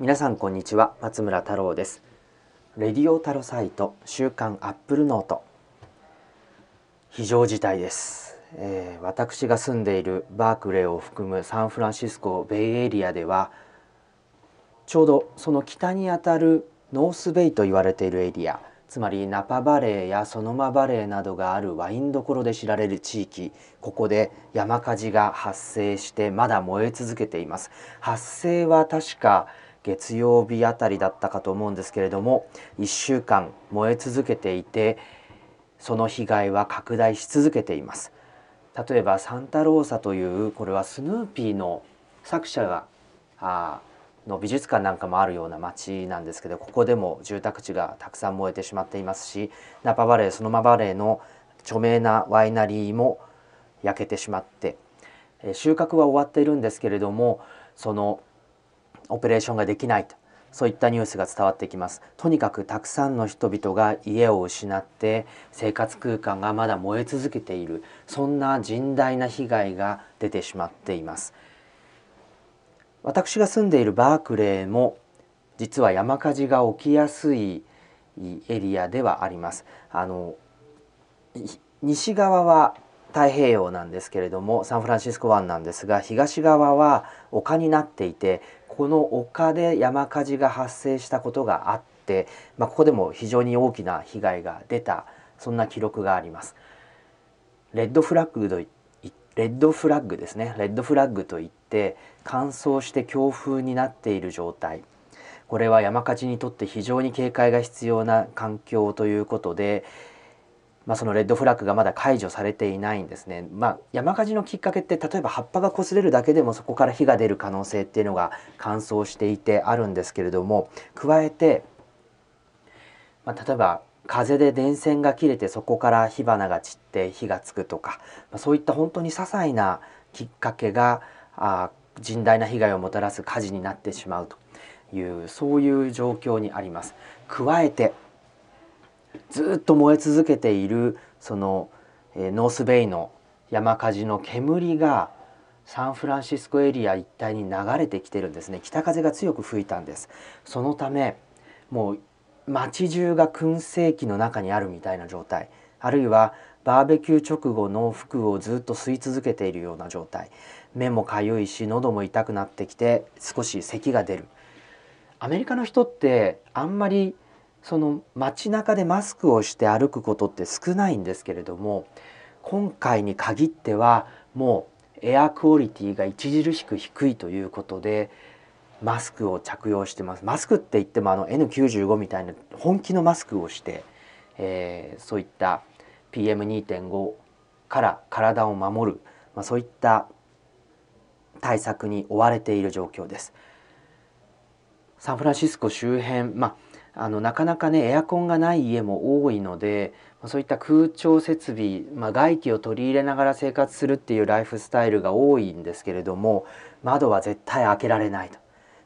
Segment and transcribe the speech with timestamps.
[0.00, 2.04] 皆さんこんにちは松村太郎です。
[2.76, 5.42] Radio TAROSITE 週刊アップルノート。
[7.10, 13.50] 非常事態です、えー、私が住んでいるバークレーを含むサンフランシスコベイエリアでは
[14.86, 27.70] ちょうどその北にあたるノースベイと言われているエリアつまりナパバレーやソノマバレーなどがあるワインどころで知られる地域ここで山火事が発生してまだ燃え続けています。
[28.00, 29.48] 発生は確か
[29.88, 32.46] 月曜日あたりだったかと思うんですけれども
[32.78, 34.98] 1週間燃え続けていて
[35.78, 38.12] その被害は拡大し続けています。
[38.88, 41.82] 例えばサンタローサというこれはスヌーピーの
[42.22, 42.84] 作者が
[43.40, 43.80] あ
[44.26, 49.50] の美術館なんかもあるような町なんですけどここでも住宅地がたくさん燃えてしまっていますし
[49.82, 51.20] ナパバレーソノマバレーの
[51.60, 53.18] 著名なワイナリーも
[53.82, 54.76] 焼けてしまって
[55.54, 57.40] 収穫は終わっているんですけれども
[57.74, 58.20] その
[59.08, 60.16] オペレーションができないと。
[60.50, 62.00] そういったニュースが伝わってきます。
[62.16, 67.82] とにかくたくさんの人々が家を失って生活空間がまだ燃え続けている。
[68.06, 71.34] そんな甚大な被害が出てしまっています。
[73.02, 74.96] 私が住んでいるバークレーも
[75.58, 77.62] 実は山火事が起きやすい
[78.48, 79.64] エリアではあります。
[79.90, 80.34] あの
[81.82, 82.74] 西側は
[83.08, 88.42] 太平洋なんですけれどもサンフランシスコ湾なんですが東側は丘になっていて
[88.78, 95.04] この丘で山火事が発生したことがあって、まあ、ここでも非常に大きな被害が出た
[95.36, 96.54] そんな記録があります。
[97.74, 98.58] レッドフラッグと
[99.34, 104.82] レッドフラッグですねレッドフラッグといって乾燥して強風になっている状態
[105.48, 109.82] これは山火事にとって非常に警戒が必要な環境ということで、
[110.88, 121.62] まあ、そのレッドフラッグがまだ解除されていないんですね、まあ、山火事のきっかけって例えば葉っぱが擦れるだけでもそこから火が出る可能性っていうのが乾燥していてあるんですけれども加えて、
[123.26, 129.80] まあ、例えば風で電線が切れてそこから火花が散って火がつくとか、まあ、そういった本当に些細な
[130.14, 131.02] きっかけが
[131.36, 131.70] あ
[132.00, 136.94] 甚大な被害をもたらす火事になってしまうというそういう状況にあります。
[137.28, 137.92] 加えて
[139.30, 141.70] ずっと燃え続けているその、
[142.14, 143.12] えー、ノースベイの
[143.50, 145.10] 山火事の煙が
[145.64, 148.60] サンフランシスコエリア一帯に流れてきてるんですね。
[148.62, 150.08] 北風が強く吹いたんです。
[150.44, 151.16] そのため
[151.70, 151.98] もう
[152.46, 155.50] 街中が燻製機の中にあるみたいな状態。
[155.80, 156.32] あるいは
[156.64, 160.30] バーベキュー直後の服をずっと吸い続けているような状態。
[160.74, 164.24] 目もかゆいし喉も痛くなってきて少し咳が出る。
[165.18, 167.14] アメリカの人ってあんまり
[167.62, 171.86] その街中でマスクをして歩くことって少ないんですけれども
[172.42, 178.10] 今回に限ってはもうエアクオリティが著しく低いということで
[178.82, 183.84] マスクを着用してますマスクって言ってもあの N95 みたいな本気のマスクをして、
[184.38, 185.62] えー、そういった
[186.12, 187.12] PM2.5
[187.68, 189.00] から体を守る、
[189.34, 190.08] まあ、そういった
[191.40, 193.32] 対策に追われている状況です。
[194.98, 196.56] サンフランシスコ周辺、まあ、
[196.98, 199.92] あのなかなかねエアコンがない家も多いので
[200.26, 206.44] そういった空調設備、まあ、外気を取り入れながら生活するっていうライフスタイルが多いんですけれども
[206.82, 208.38] 窓は絶対開けられないと。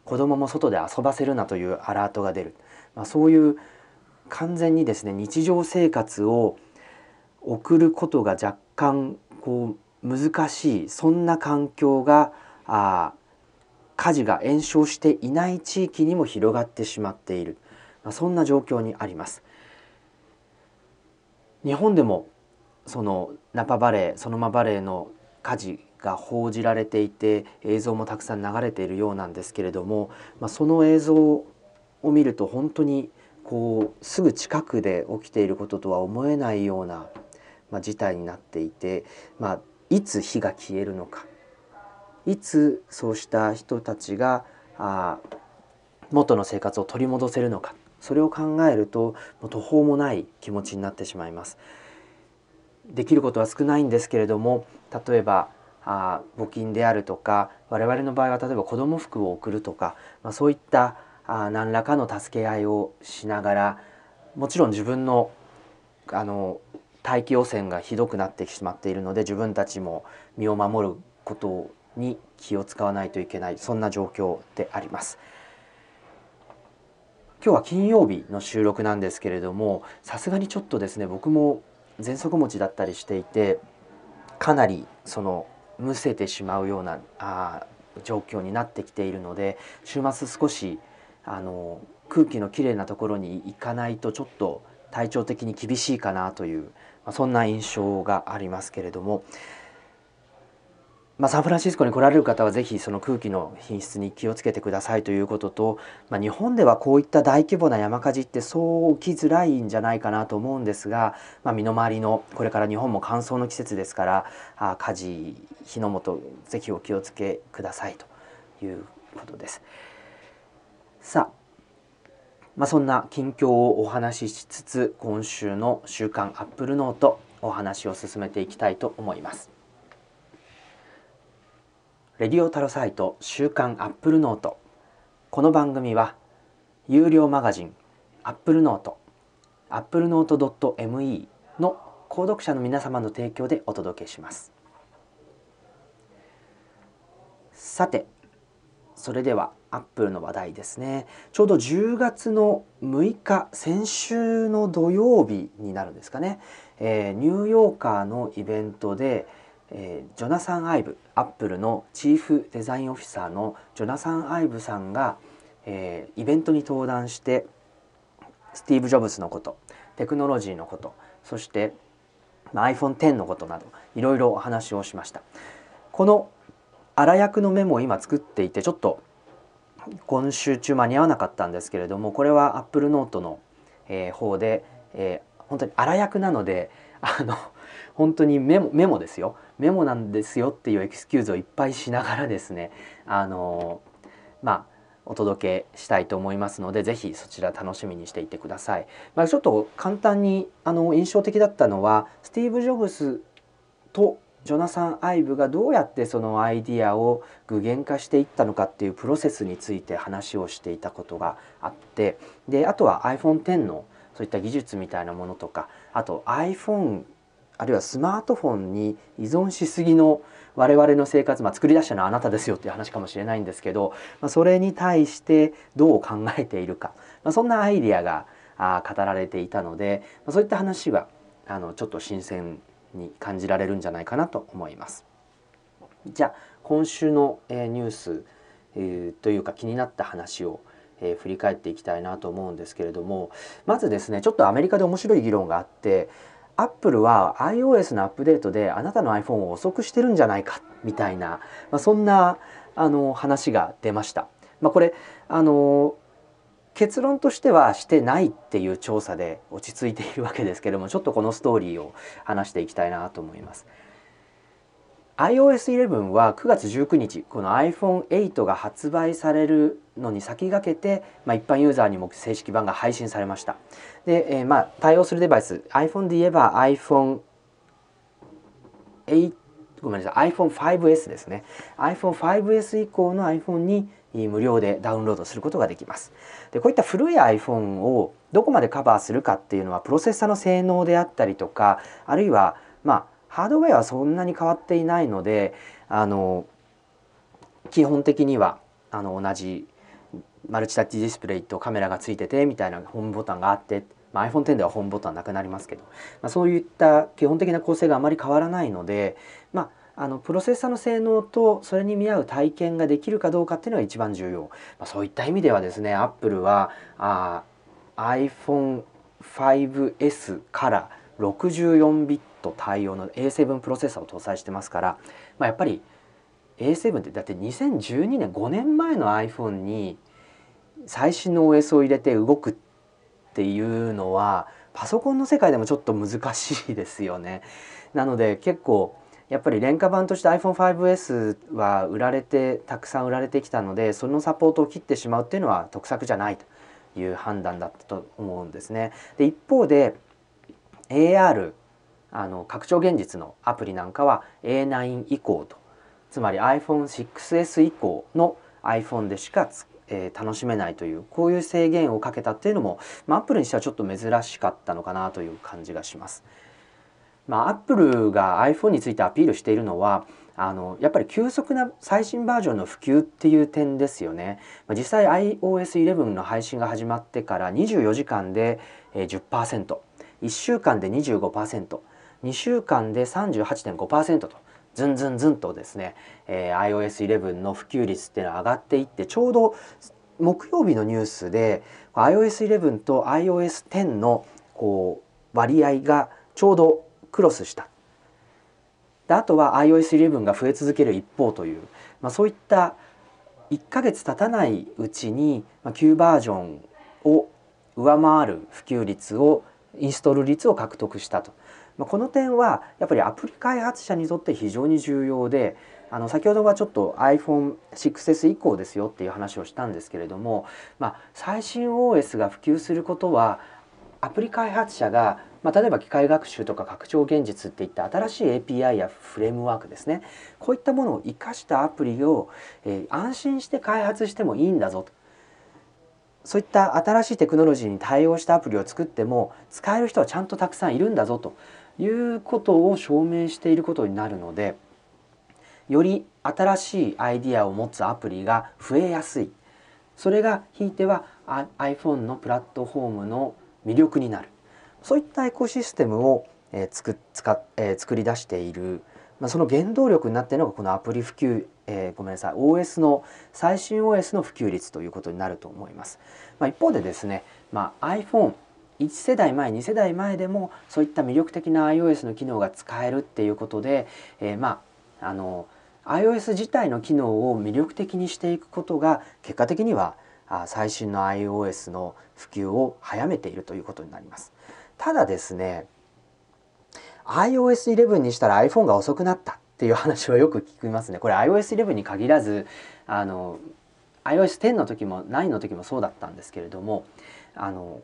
[0.05, 2.55] 子供も外で遊ばせるなというアラートが出る、
[2.97, 3.57] まあ、そういう
[4.29, 6.57] 完全にですね日常生活を
[7.41, 12.33] 送ることが若干こう難しいそんな環境が
[12.67, 13.13] あ
[13.97, 17.57] 火事が延焼していない地域にも広がってしまっている、
[18.05, 19.43] まあ、そんな状況にあります。
[21.65, 22.27] 日本でも
[22.87, 25.11] そのナパバレーソノマバレーの
[25.43, 31.47] 火事が報じられていて映像もたくさん流れているようなんですけれども、まあ、その映像を
[32.03, 33.11] 見ると本当に
[33.45, 37.09] こうすぐ近くで起きていることとは思えないような、
[37.71, 39.05] まあ、事態になっていて、
[39.39, 41.25] まあ、いつ火が消えるのか
[42.27, 44.45] いつそうした人たちが
[44.79, 45.19] あ
[46.11, 49.15] 元の生活を取り戻せるのかそれを考えると
[49.49, 51.57] 途方もない気持ちになってしまいます。
[52.85, 54.67] できることは少ないんですけれども
[55.07, 55.49] 例えば
[55.85, 60.97] あ募金であるとか我々の場合は例えば子ども服を送るとか、まあ、そういった
[61.27, 63.79] あ何らかの助け合いをしながら
[64.37, 65.31] もちろん自分の
[66.11, 66.61] あの
[67.05, 70.05] 大気汚染がひどくなってしまっているので自分たちも
[70.37, 70.95] 身を守る
[71.25, 75.19] ことに気を使わないといけないそんな状況であります。
[77.45, 81.61] 今日は金曜日の収録なんですけれどもさすがにちょっとですね僕も
[82.01, 83.59] 喘息持ちだったりしていて
[84.39, 87.67] かなりそのむせてしまうようなあ
[88.05, 90.79] 状況になってきているので週末少し
[91.25, 94.63] あの空気のきれいなところに行かないとちょっと
[94.93, 96.69] 体調的に厳しいかなという、ま
[97.07, 99.25] あ、そんな印象がありますけれども、
[101.19, 105.79] まあ、サンフランシスコに来られる方はぜひその空気の品質に気をつけてくださいということと、
[106.11, 111.15] まあ、日本ではこういった大規模な山火事ってそう起きづらいんじゃないかなと思うんですが、
[111.45, 114.25] まあ、身の回りのこれから日本も乾燥の季節ですから
[114.57, 117.95] あ火事火の元ぜひお気をつけください
[118.61, 119.63] ということです。
[121.01, 121.43] さあ
[122.57, 129.62] まあ、そんな近況をお話ししつつ今週の週刊アップルノートお話を進めていきたいと思います。
[132.23, 134.57] レディオタロサイト週刊アップルノート。
[135.31, 136.15] この番組は
[136.87, 137.75] 有料マガジン
[138.23, 138.99] アップルノート
[139.69, 141.27] アップルノート .me
[141.59, 144.53] の購読者の皆様の提供でお届けします。
[147.51, 148.07] さて
[148.95, 151.09] それではアップルの話題ですね。
[151.33, 156.39] ちょうど10月の6日先週の土曜日になるんですかね、
[156.79, 159.27] えー、ニューヨーカーのイベントで
[159.75, 165.17] えー、ジョナサン・アイブアップルのチーフデザインオフィサーのジョナサン・アイブさんが、
[165.65, 167.47] えー、イベントに登壇して
[168.53, 169.57] スティーブ・ジョブズのこと
[169.97, 171.73] テクノロジーのことそして、
[172.53, 173.67] まあ、iPhone10 のことなど
[173.97, 175.23] いろいろお話をしました。
[175.91, 176.29] この
[176.95, 179.03] 粗訳のメモを今作っていてちょっと
[180.07, 183.39] 今週中間に合わなかったんですけれどもこれはアップルノートの、
[183.89, 184.65] えー、方で、
[184.95, 186.71] えー、本当に粗訳なので
[187.01, 187.37] あの
[187.95, 189.37] 本当にメモメモですよ。
[189.63, 192.73] メモなんですよっていうエクスキューズをいっぱいしながらですね
[193.07, 193.81] あの
[194.43, 194.73] まあ
[195.07, 198.87] お届けしたいと思いますのでぜひそちら楽しみにしていてください。
[199.15, 203.23] まあ、ちょっと簡単にあの印象的だったのはスティーブ・ジョブズ
[203.93, 212.19] とジョナサン・アイブがどうやってそのアイディアを具現化していったのかっていうプロセスについて話をしていたことがあって
[212.49, 217.03] であとは iPhone10 のそういった技術みたいなものとかあと iPhone
[217.63, 220.21] あるいはスマートフォンに依存しすぎの
[220.57, 226.93] 我々の生活、まあ、作り出したのはあなたですよっていう話かもしれないんですけど、まあ、それに対してどう考えているか、
[227.23, 228.27] まあ、そんなアイディアが
[228.59, 231.07] あ語られていたので、まあ、そういった話は
[231.47, 232.59] あのちょっと新鮮
[232.95, 235.07] に感じられるんじゃないかなと思います。
[236.07, 238.25] じゃあ今週の、えー、ニュース、
[238.75, 240.61] えー、というか気になった話を、
[241.01, 243.31] えー、振り返っていきたいなと思うんですけれども
[243.67, 246.09] まずですねちょっとアメリカで面白い議論があって
[246.63, 252.39] アップルは iOS のアップデートであなたの iPhone を遅くしてるんじゃないかみたいな、まあ、そんな
[252.75, 254.29] あの話が出ました。
[254.61, 254.95] まあ、これ
[255.29, 255.97] あの
[256.75, 261.93] 結論としてはしてないっていう調査で落ち着いているわけですけどもちょっとこのストーリーを
[262.25, 263.67] 話していきたいなと思います。
[265.17, 273.57] iOS11 は9月19日この iPhone8 が発売されるのに先駆けて、まあ、一般ユーザーにも正式版が配信されました。
[274.07, 277.21] で、えー、まあ対応するデバイス iPhone で言えば iPhone8
[279.83, 281.45] ごめんなさい iPhone5S ですね。
[281.77, 283.89] iPhone5S 以降の iPhone に
[284.29, 286.13] 無料でダウンロードすることができます。
[286.53, 295.55] でこういった古い iPhone をどこまでカバーするかっていうのはプロセッサの性能であったりとかあるいはまあハードウェアはそんなに変わっていないので
[295.89, 296.45] あの
[297.71, 298.59] 基本的には
[298.91, 299.67] あの同じ
[300.51, 305.83] マルチタッチディスプレイとカメラがついててみたいなホームボタンがあって、まあ、iPhone10 ではホームボタンなくなりますけど、
[306.21, 309.17] まあ、そういった基本的な構成があまり変わらないので、
[309.55, 317.45] まあ、あのプロセッサの性能とそれに見合う体験ができるかどうかっていうのが一番重要、まあ、そういった意味ではですねアップルはあ
[317.97, 324.99] iPhone5S から64ビット対応の A7 プロセッサーを搭載してますから、
[325.39, 325.81] まあ、やっぱり
[326.59, 329.97] A7 ってだって2012年5年前の iPhone に
[330.87, 332.55] 最新の OS を入れて動くっ
[333.35, 337.43] ていうのはパソコンの世界でもちょっと難しいですよね。
[337.95, 338.97] なので結構
[339.29, 346.45] やっぱり廉価版として iPhone5S は売られてたくさん売られてきたのでそのサポートを切ってしまうっていうのは得策じゃないと
[347.01, 348.93] いう判断だったと思うんですね。
[349.17, 349.95] で一方で
[350.91, 351.53] AR
[352.13, 355.57] あの拡張現実のアプリなんかは A9 以降と
[356.11, 359.49] つまり iPhone6S 以降の iPhone でしか
[359.89, 366.25] えー、楽しめないというこういう制限をかけたっていうのも、まあ、アップルにしてはちょっと珍しかったのかなという感じがします。
[367.29, 374.39] まあ、アップルが iPhone についてアピールしているのはあのやっぱり急速な最新バージョンの普及っていう点ですよね。
[374.67, 378.59] まあ、実際 iOS11 の配信が始まってから24時間で
[378.95, 379.77] 10%、
[380.23, 381.81] 1週間で25%、
[382.25, 384.31] 2週間で38.5%と
[384.75, 385.95] ずんずんずんとですね、
[386.27, 389.55] えー、iOS11 の普及率っていうのは上がっていってちょうど
[390.19, 391.63] 木曜日のニュースで
[391.95, 395.03] iOS11 と iOS10 のこ
[395.35, 397.69] う割合がちょうどクロスした。
[399.09, 401.61] であとは iOS11 が増え続ける一方という、
[402.01, 402.77] まあ、そういった
[403.51, 406.65] 1ヶ月経たないうちに、旧バージョン
[407.05, 407.29] を
[407.77, 409.45] 上回る普及率を
[409.79, 411.33] インストール率を獲得したと、
[411.79, 415.57] まあ、この点はやっぱりアプリ開発者にとって非常に重要で
[415.91, 420.47] あの先ほどはちょっと iPhone6S 以降ですよっていう話をしたんですけれども、
[420.79, 423.41] まあ、最新 OS が普及することは
[424.01, 430.03] アプリ開発者が、まあ、例えば機械学習とか拡張現実っていった新しい API やフレームワークですね。
[430.39, 432.31] こういったものを生かしたアプリを、
[432.65, 434.93] えー、安心して開発してもいいんだぞと。
[436.25, 441.35] そういった新しいテクノロジーに対応したアプリを作っても使える人はちゃんとたくさんいるんだぞと。
[441.83, 444.57] いうことを証明していることになるので
[445.69, 449.31] より新しいアイディアを持つアプリが増えやすい。
[449.97, 451.05] それがひいては
[451.59, 453.35] iPhone のプラットフォームの
[453.67, 454.29] 魅力になる。
[454.83, 458.83] そういったエコシステムを、えー、つく使えー、作り出している、
[459.21, 462.33] まあ、その原動力になっているのがこのアプリ普及、えー、ごめんなさい。
[462.35, 465.99] OS の最新 OS の普及率ということになると思います。
[466.39, 468.35] まあ、一方でですね、まあ、iPhone
[468.83, 473.87] 1世代前2世代前でもそういった魅力的な iOS の機能が使えるっていうことで、
[474.21, 474.63] えー、ま
[475.01, 475.47] ああの
[475.85, 479.95] iOS 自体の機能を魅力的にしていくことが結果的には
[480.47, 484.33] 最新の iOS の普及を早めているということになります。
[484.79, 485.67] ただですね
[487.05, 490.99] iOS11 にしたら iPhone が遅くなったっていう話はよく聞きますね。
[490.99, 492.47] これ iOS11 に限らず
[492.87, 493.39] あの
[494.05, 496.85] iOS10 の時も9の時もそうだったんですけれども
[497.35, 497.81] あの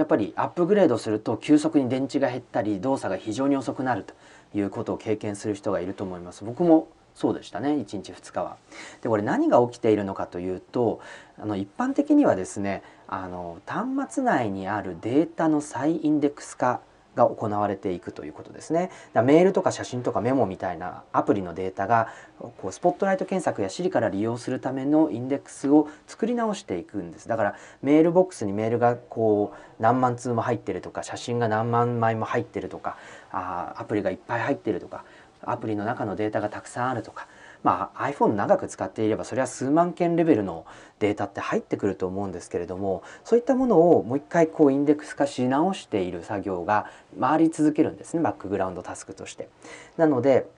[0.00, 4.14] やっぱりアップグレードすると急速に電池が減ったり動作が非常に遅くなると
[4.56, 6.42] いうことを経験する人がいると思います。
[6.42, 8.56] 僕もそうでしたね1日2日は。
[9.02, 11.00] でこれ何が起きているのかというと
[11.38, 16.80] あの一般的にはですねあの端末内にあるデータの再インデックス化
[17.16, 18.90] が行われていくということですね。
[19.14, 27.28] メールとか写真とかメモみたいなアプリのデータがこうスポットライト検索や Siri から利用するためのインデックスを作り直していくんです。
[27.28, 32.96] だからメールボックスにメールがこう何万通も入ってるとか写真が何万枚も入ってるとか
[33.32, 35.04] あアプリがいっぱい入ってるとか
[35.42, 37.26] アプリの中のデータがたくさんあるとか、
[37.62, 40.64] まあ、iPhone 長く使っていればそれは数万件レベルの
[40.98, 46.86] データって入ってくると思うんですけれどもそういったものをもう一回こうインデックス化し直している作業が
[47.18, 49.48] 回り続けるんですねバックグラウンドタスクとして。
[49.96, 50.48] なので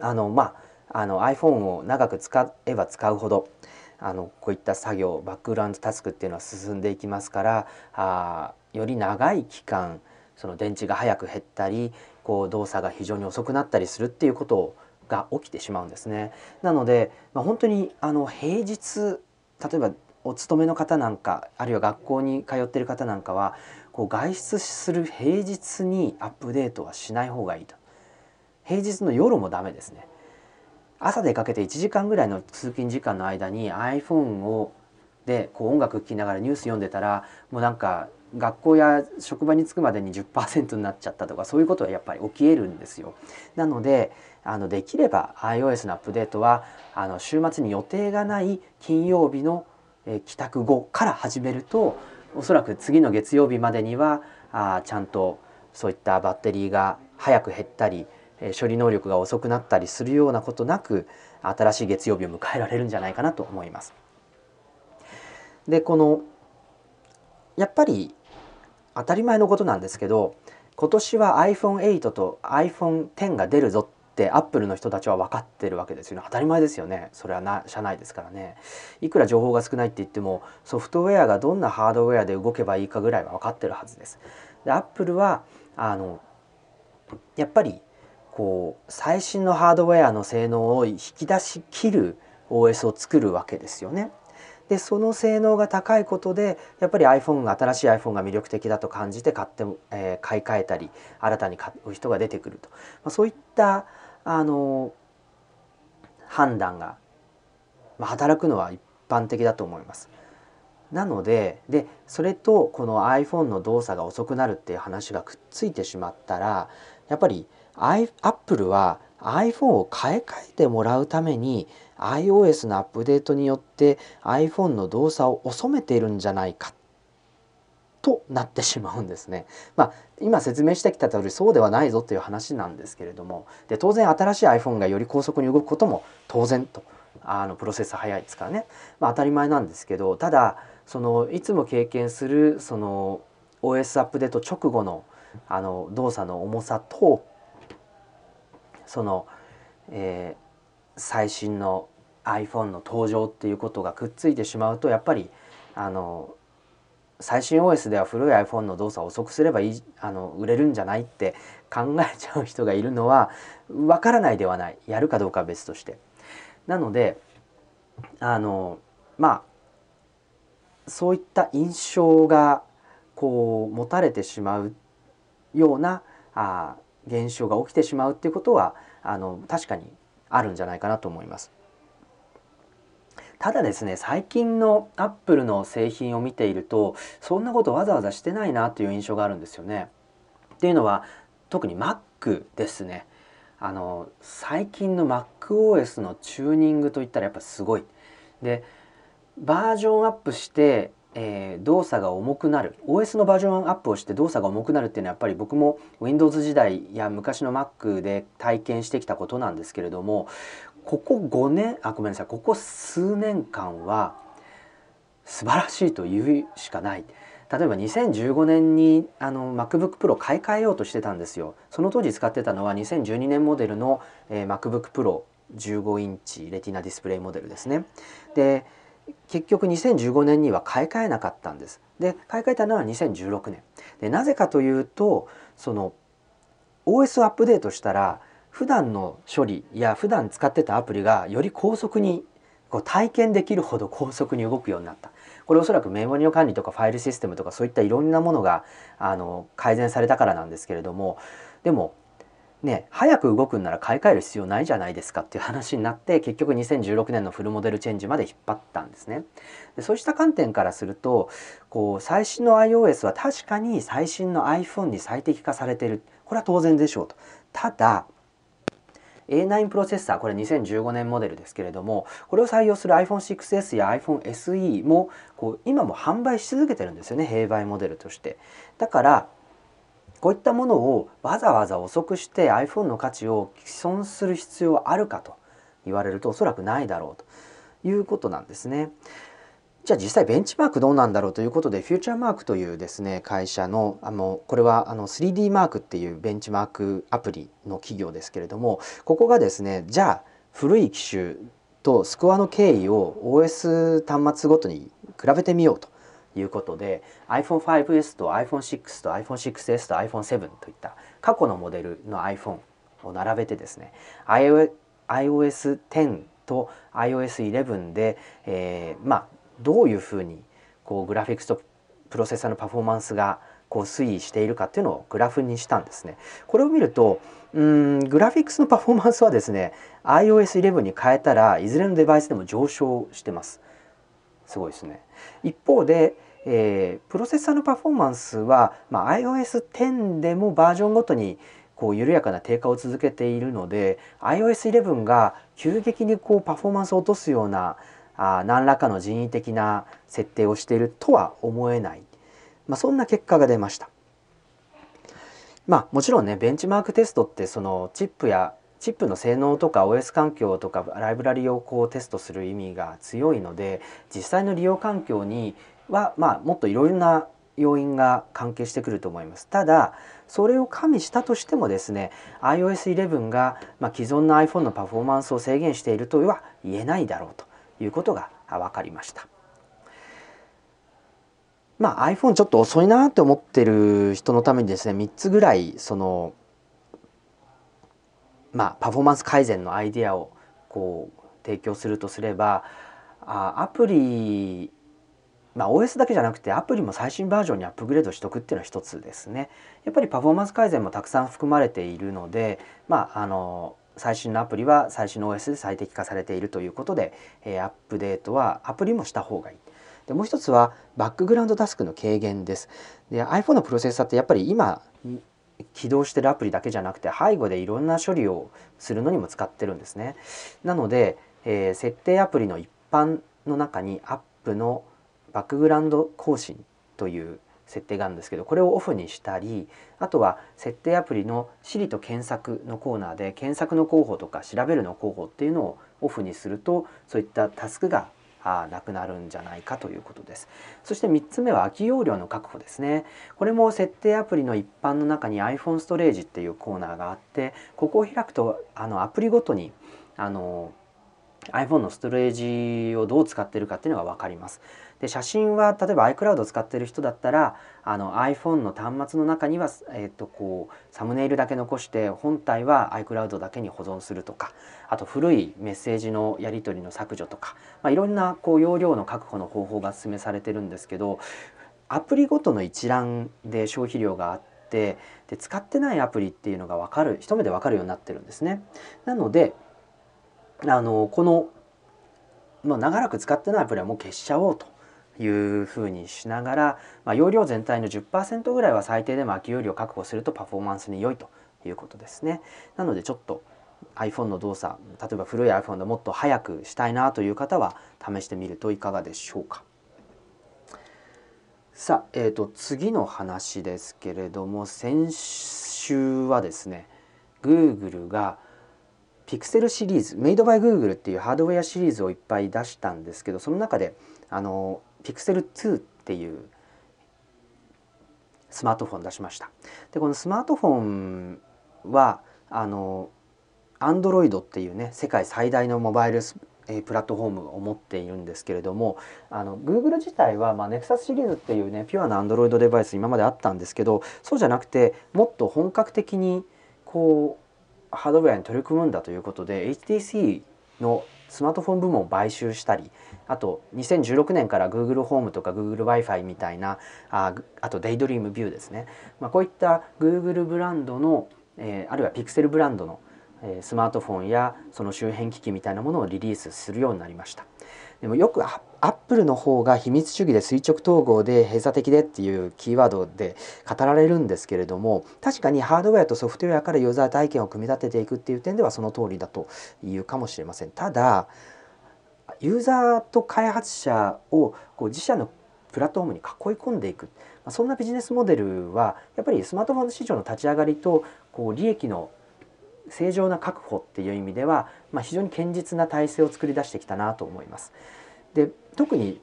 [0.00, 0.54] あの、ま
[0.90, 3.48] あ、あの iPhone を長く使えば使うほど
[3.98, 10.00] あのこういった作業バックグラウンドタスクっていうのは進んでいきますからあより長い期間
[10.36, 11.92] その電池が早く減ったり
[12.22, 14.76] こう動作が非常に遅くなったりするっていうことを
[15.08, 16.32] が起きてしまうんですね。
[16.62, 19.92] なので、まあ、本当にあの平日例えば
[20.24, 23.54] お勤めの方なんかあるいは学校に通ってる方なんかは
[23.92, 27.76] こう外出する平日にアップデートはしない方がいいと
[28.64, 30.06] 平日の夜もダメですね
[30.98, 34.72] 朝出かけて1時間ぐらいの通勤時間の間に iPhone を
[35.26, 43.14] でこう音楽聴きながらニュース読んでたらもうなんか学校や職場に着くまでに10%になっちゃったとかそういうことはやっぱり起きえるんですよ。
[43.54, 44.12] なので
[44.46, 49.66] あのできれば iOS のアップデートはあの週末に予定がない金曜日の、
[50.06, 51.98] え帰宅後から始めると
[52.36, 54.22] おそらく次の月曜日までには
[54.52, 55.40] あちゃんと
[55.72, 58.06] そういったバッテリーが早く減ったり
[58.58, 61.08] 処理能力が遅くなったりするようなことなく
[61.42, 63.94] 新しい月曜日を迎えられるんじゃないかなと思います。
[65.66, 66.20] でこの
[67.56, 68.14] やっぱり
[68.94, 70.36] 当たり前のことなんですけど
[70.76, 76.22] 今年は iPhone8 と iPhone10 が出るぞってアップルの人たちは分かってるわけですよね。
[76.24, 77.10] 当たり前ですよね。
[77.12, 78.56] それはな社内ですからね。
[79.02, 84.18] いくら情報が少ないって言ってもソフトウェアがどんなハードウェアで動けばいいかぐらいは分かってるはずです。
[84.64, 85.42] でアップルは
[85.76, 86.22] あの
[87.36, 87.82] やっぱり
[88.32, 92.16] こう最新のハードウェアの性能を引き出しきる
[92.48, 94.10] OS を作るわけですよね。
[94.70, 103.86] でその性能が高いことでやっぱり iPhone 新しい iPhone が魅力的だと感じて買って、えー、買い替えたり新たに買う人が出てくると、まあ、そういった
[104.28, 104.92] あの
[106.26, 106.98] 判断が、
[107.98, 110.10] まあ、働くのは一般的だと思います。
[110.90, 116.68] なのででそれとこの iPhone の動作が遅くなるっていう話がくっついてしまったら
[117.08, 121.68] やっぱり Apple は iPhone を買い替えてもらうために
[121.98, 126.74] iOS のアップデートによって iPhone の動作を遅めているんじゃないか
[128.06, 129.46] となってしまうんですね。
[129.74, 136.84] まあ、今説明してきた通りそうではないぞという話なんですけれどもで当然新しい iPhone がより高速に動くことも当然と
[137.22, 138.66] あのプロセッサー速いですからね、
[139.00, 143.22] まあ、当たり前なんですけどただそのいつも経験するその
[143.60, 145.02] OS アップデート直後の
[145.48, 147.26] あの動作の重さと
[148.86, 149.26] その、
[149.90, 151.88] えー、最新の
[152.22, 155.28] iPhone の登場っていうことがくっついてしまうとやっぱり
[155.74, 156.35] あの
[157.18, 161.34] 最新 OS では古い iPhone の動作を遅くすればいいあの売れるんじゃないって
[161.72, 163.30] 考えちゃう人がいるのは
[163.70, 165.98] わからないではないやるかどうかは別として。
[166.66, 167.18] なので
[168.20, 168.78] あの
[169.18, 169.42] まあ
[170.90, 172.62] そういった印象が
[173.14, 174.74] こう持たれてしまう
[175.54, 176.02] ような
[176.34, 179.84] あ現象が起きてしまうっていうことはあの確かに
[180.28, 181.55] あるんじゃないかなと思います。
[183.38, 189.88] ただですね最近のアップルの製品を見ているとそんなことわざわざしてないなという印象があるんですよね。
[190.54, 191.04] っていうのは
[191.50, 193.06] 特に Mac ですね。
[193.58, 197.84] あの最近の MacOS のチューニングといったらやっぱすごい。
[198.42, 198.64] で
[199.38, 210.28] バージョンアップしてえー、動作が重くなる OS のバージョンアップをして動作が重くなるっていうのはやっぱり僕も Windows 時代や昔の Mac で体験してきたことなんですけれども
[210.86, 214.14] ここ5年あごめんなさいここ数年間は
[215.24, 217.04] 素晴らしいと言うしかない。
[217.50, 225.22] 例えば2015年にあの MacBook Pro 買い替えようとしてたんですよその当時使ってたのは2012年モデルの、えー、MacBook Pro
[225.56, 227.84] 15インチレティナディスプレイモデルですね
[228.34, 228.66] で
[229.28, 231.80] 結局2015年には買い替えなかったんです。
[232.00, 233.62] で買い替えたのは2016年。
[234.00, 235.92] でなぜかというとその
[236.86, 238.20] OS をアップデートしたら
[238.56, 242.24] 普段の処理や普段使ってたアプリがより高速に
[242.70, 245.10] こう体験できるほど高速に動くようになった。
[245.44, 248.64] これおそらくメモリの管理とかファイルシステムとかそういったいろんなものが
[248.98, 251.18] あの改善されたからなんですけれども
[251.64, 251.92] でも
[252.62, 259.24] ね、早く動くんなら買い替える必要ないじゃないですかっていう話になって結局2016年のフルモデルチェンジまで引っ張ったんですね。
[259.76, 261.28] でそうした観点からすると
[261.68, 267.16] こう最新の iOS は確かに最新の iPhone に最適化されてるこれは当然でしょうと。
[267.52, 268.06] ただ
[269.28, 278.38] A9 プロセッサーこれ2015年モデルですけれどもこれを採用する iPhone6S や iPhone SE もこう今も販売し続けてるんですよね併売モデルとして。
[278.78, 279.28] だから
[280.20, 285.36] こういったものをわざわざ遅くして iPhone の価値を毀損する必要はあるかと
[285.84, 288.90] 言われるとおそらくないだろうということなんですね。
[289.86, 301.36] じゃあ実際ベンチマークどうなんだろうということでフューチャーマークというですね会社のあのこれはあの 3D マークっていうベンチマークアプリの企業ですけれどもここがですねじゃあ古い機種
[301.84, 305.88] とスコアの経緯を OS 端末ごとに比べてみようと
[306.34, 312.58] いうことで iPhone5S と iPhone6 と iPhone6S と iPhone7 といった過去のモデルの iPhone
[313.04, 313.92] を並べてですね
[314.26, 320.42] iOS10 と iOS11 で、えー、まあどういうふうに
[320.84, 321.60] こうグラフィックスと
[322.10, 326.16] プロセッサーのパフォーマンスがこう推移しているかっていうのをグラフにしたんですね。
[326.46, 327.20] これを見ると
[327.52, 329.72] うんグラフィックスのパフォーマンスはですね
[330.04, 333.60] iOS11 に変えたらいずれのデバイスでも上昇してます。
[334.46, 335.02] すごいですね。
[335.42, 336.14] 一方で
[336.48, 341.38] えー、プロセッサーのパフォーマンスは、まあ、iOS10 でもバージョンごとに
[341.74, 347.76] こう緩やかな低下を続けているので iOS11 が急激にこうパフォーマンスを落とすような
[348.16, 352.02] あ何らかの人為的な設定をしているとは思えない、
[352.68, 353.88] まあ、そんな結果が出ました。
[355.66, 363.80] まあもちろんねベンチマークテストってそのチップやチップの性能とか OS 環境とかライブラリをこうテストする意味が強いので
[364.14, 365.54] 実際の利用環境に
[365.88, 367.26] は、まあ、もっといろいろな
[367.56, 369.48] 要因が関係してくると思います。
[369.48, 369.94] ただ
[370.28, 372.10] それを加味したとしてもですね
[372.42, 377.46] iOS11 が、まあ、既存の iPhone のパフォーマンスを制限しているとは言えないだろうと
[377.80, 379.26] いうことが分かりました。
[381.78, 386.32] まあ、iPhone ちょっと遅いなって思ってる人のためにですね3つぐらいその
[388.54, 390.32] まあパフォーマンス改善のアイデアを
[390.70, 392.64] こう提供するとすれば
[393.20, 394.72] あアプリ
[395.56, 399.48] まあ、OS だけじゃなくてアプリも最新バージョンにアップグレードしておくっていうのは一つですね。
[399.84, 402.58] やっぱりパフォーマンス改善もたくさん含まれているので、
[402.88, 407.12] まあ、あの最新のアプリは最新の OS で最適化されているということで、
[407.44, 409.56] え、アップデートはアプリもした方がいい。
[410.06, 412.68] でもう一つはバックグラウンドタスクの軽減です。
[413.10, 414.80] で iPhone のプロセッサーってやっぱり今
[415.74, 420.16] 起動してるアプリだけじゃなくて背後でいろんな処理をするのにも使ってるんですね。
[420.62, 424.84] なので、えー、設定アプリの一般の中にアップの
[425.32, 426.64] バックグラウンド更新
[426.96, 438.08] という設定があるんですけどこれをオフにしたりあとは設定アプリの Siri と検索のコーナーで検索の候補とか調べるの候補っていうのをオフにするとそういったタスクが
[438.44, 440.48] あなくなるんじゃないかということです
[440.84, 443.04] そして3つ目は空き容量の確保ですね
[443.36, 449.72] これも設定アプリの一般の中に iPhone ストレージっていうコーナーがあってここを開くとあのアプリごとに
[450.16, 450.72] あの
[451.52, 454.60] iPhone のストレージをどう使ってるかっていうのが分かります。
[455.00, 464.52] で写真は例えば iCloud を使ってる人だったらあの iPhone の端末の中には、えー、とこうサムネイルだけ残して本体は iCloud だけに保存するとか
[464.88, 471.18] あと古いメッセージのやり取りの削除とか、まあ、いろんなこう容量の確保の方法が示されてるんですけど
[471.88, 478.62] アプリごとの一覧で消費量があってで使ってないアプリっていうのが分かる一目で分かるようになってるんですね。
[479.04, 479.54] なので
[480.66, 481.48] あのこの、
[482.64, 484.66] まあ、長らく使ってないアプリはもう消しちゃおうと
[485.18, 491.30] いうふうにしながら、まあ、容量全体の10%ぐらいは最低でも空き容量を確保するとパフォーマンスに良いと
[491.64, 492.40] いうことですね。
[492.76, 493.42] なのでちょっと
[493.94, 499.62] iPhone の動作例えば古い iPhone でもっと早くしたいなという方は試してみるといかがでしょうか。
[501.72, 506.88] さあ、えーと、次の話ですけれども先週はですね
[507.42, 508.38] Google が
[509.26, 513.94] ピクセルシリーズメイドバイグーグルっていうハードウェアシリーズをいっぱい出したんですけどその中で
[514.30, 516.40] あのピクセル2っていう
[518.50, 519.50] スマートフォン出しました。
[519.92, 521.38] でこのスマートフォン
[521.84, 523.10] はあの
[523.78, 526.20] アンドロイドっていうね世界最大のモバイル
[526.66, 528.96] えプラットフォームを持っているんですけれども
[529.30, 536.44] あの Google 自体は、まあ、Nexus シリーズっていうねピュアな Android デバイス今まであったんですけどそうじゃなくてもっと本格的に
[536.84, 537.38] こ
[537.92, 540.42] うハードウェアに取り組むんだということで HTC
[540.80, 542.90] のスマートフォン部門を買収したり
[543.28, 546.78] あと2016年から Google ホームとか Google Wi-Fi みたいな
[547.10, 548.86] ああと Daydream View ですね、
[549.20, 553.00] まあ、こういった Google ブランドの、えー、あるいはピクセルブランドの
[553.42, 557.44] えスマートフォンやその周辺機器みたいなものをリリースするようになりました。
[558.00, 569.48] でもよくアップルの方が秘密主義で垂直統合で閉鎖的でっていうキーワードで語られるんですけれども確かにハードウェアとソフトウェアからユーザー体験を組み立てていくっていう点ではその通りだと
[569.82, 570.70] いうかもしれません。
[570.70, 571.26] ただ
[572.40, 575.30] ユーザーと開発者をこう自社の
[575.72, 577.08] プラットフォームに囲い込んでいく。
[577.48, 582.10] そんなビジネスモデルはやっぱりスマートフォン市場の立ち上がりとこう利益の
[582.90, 587.72] 正常な確保っていう意味では、まあ、非常に堅実な体制を作り出してきたなと思います。
[588.34, 589.20] で特に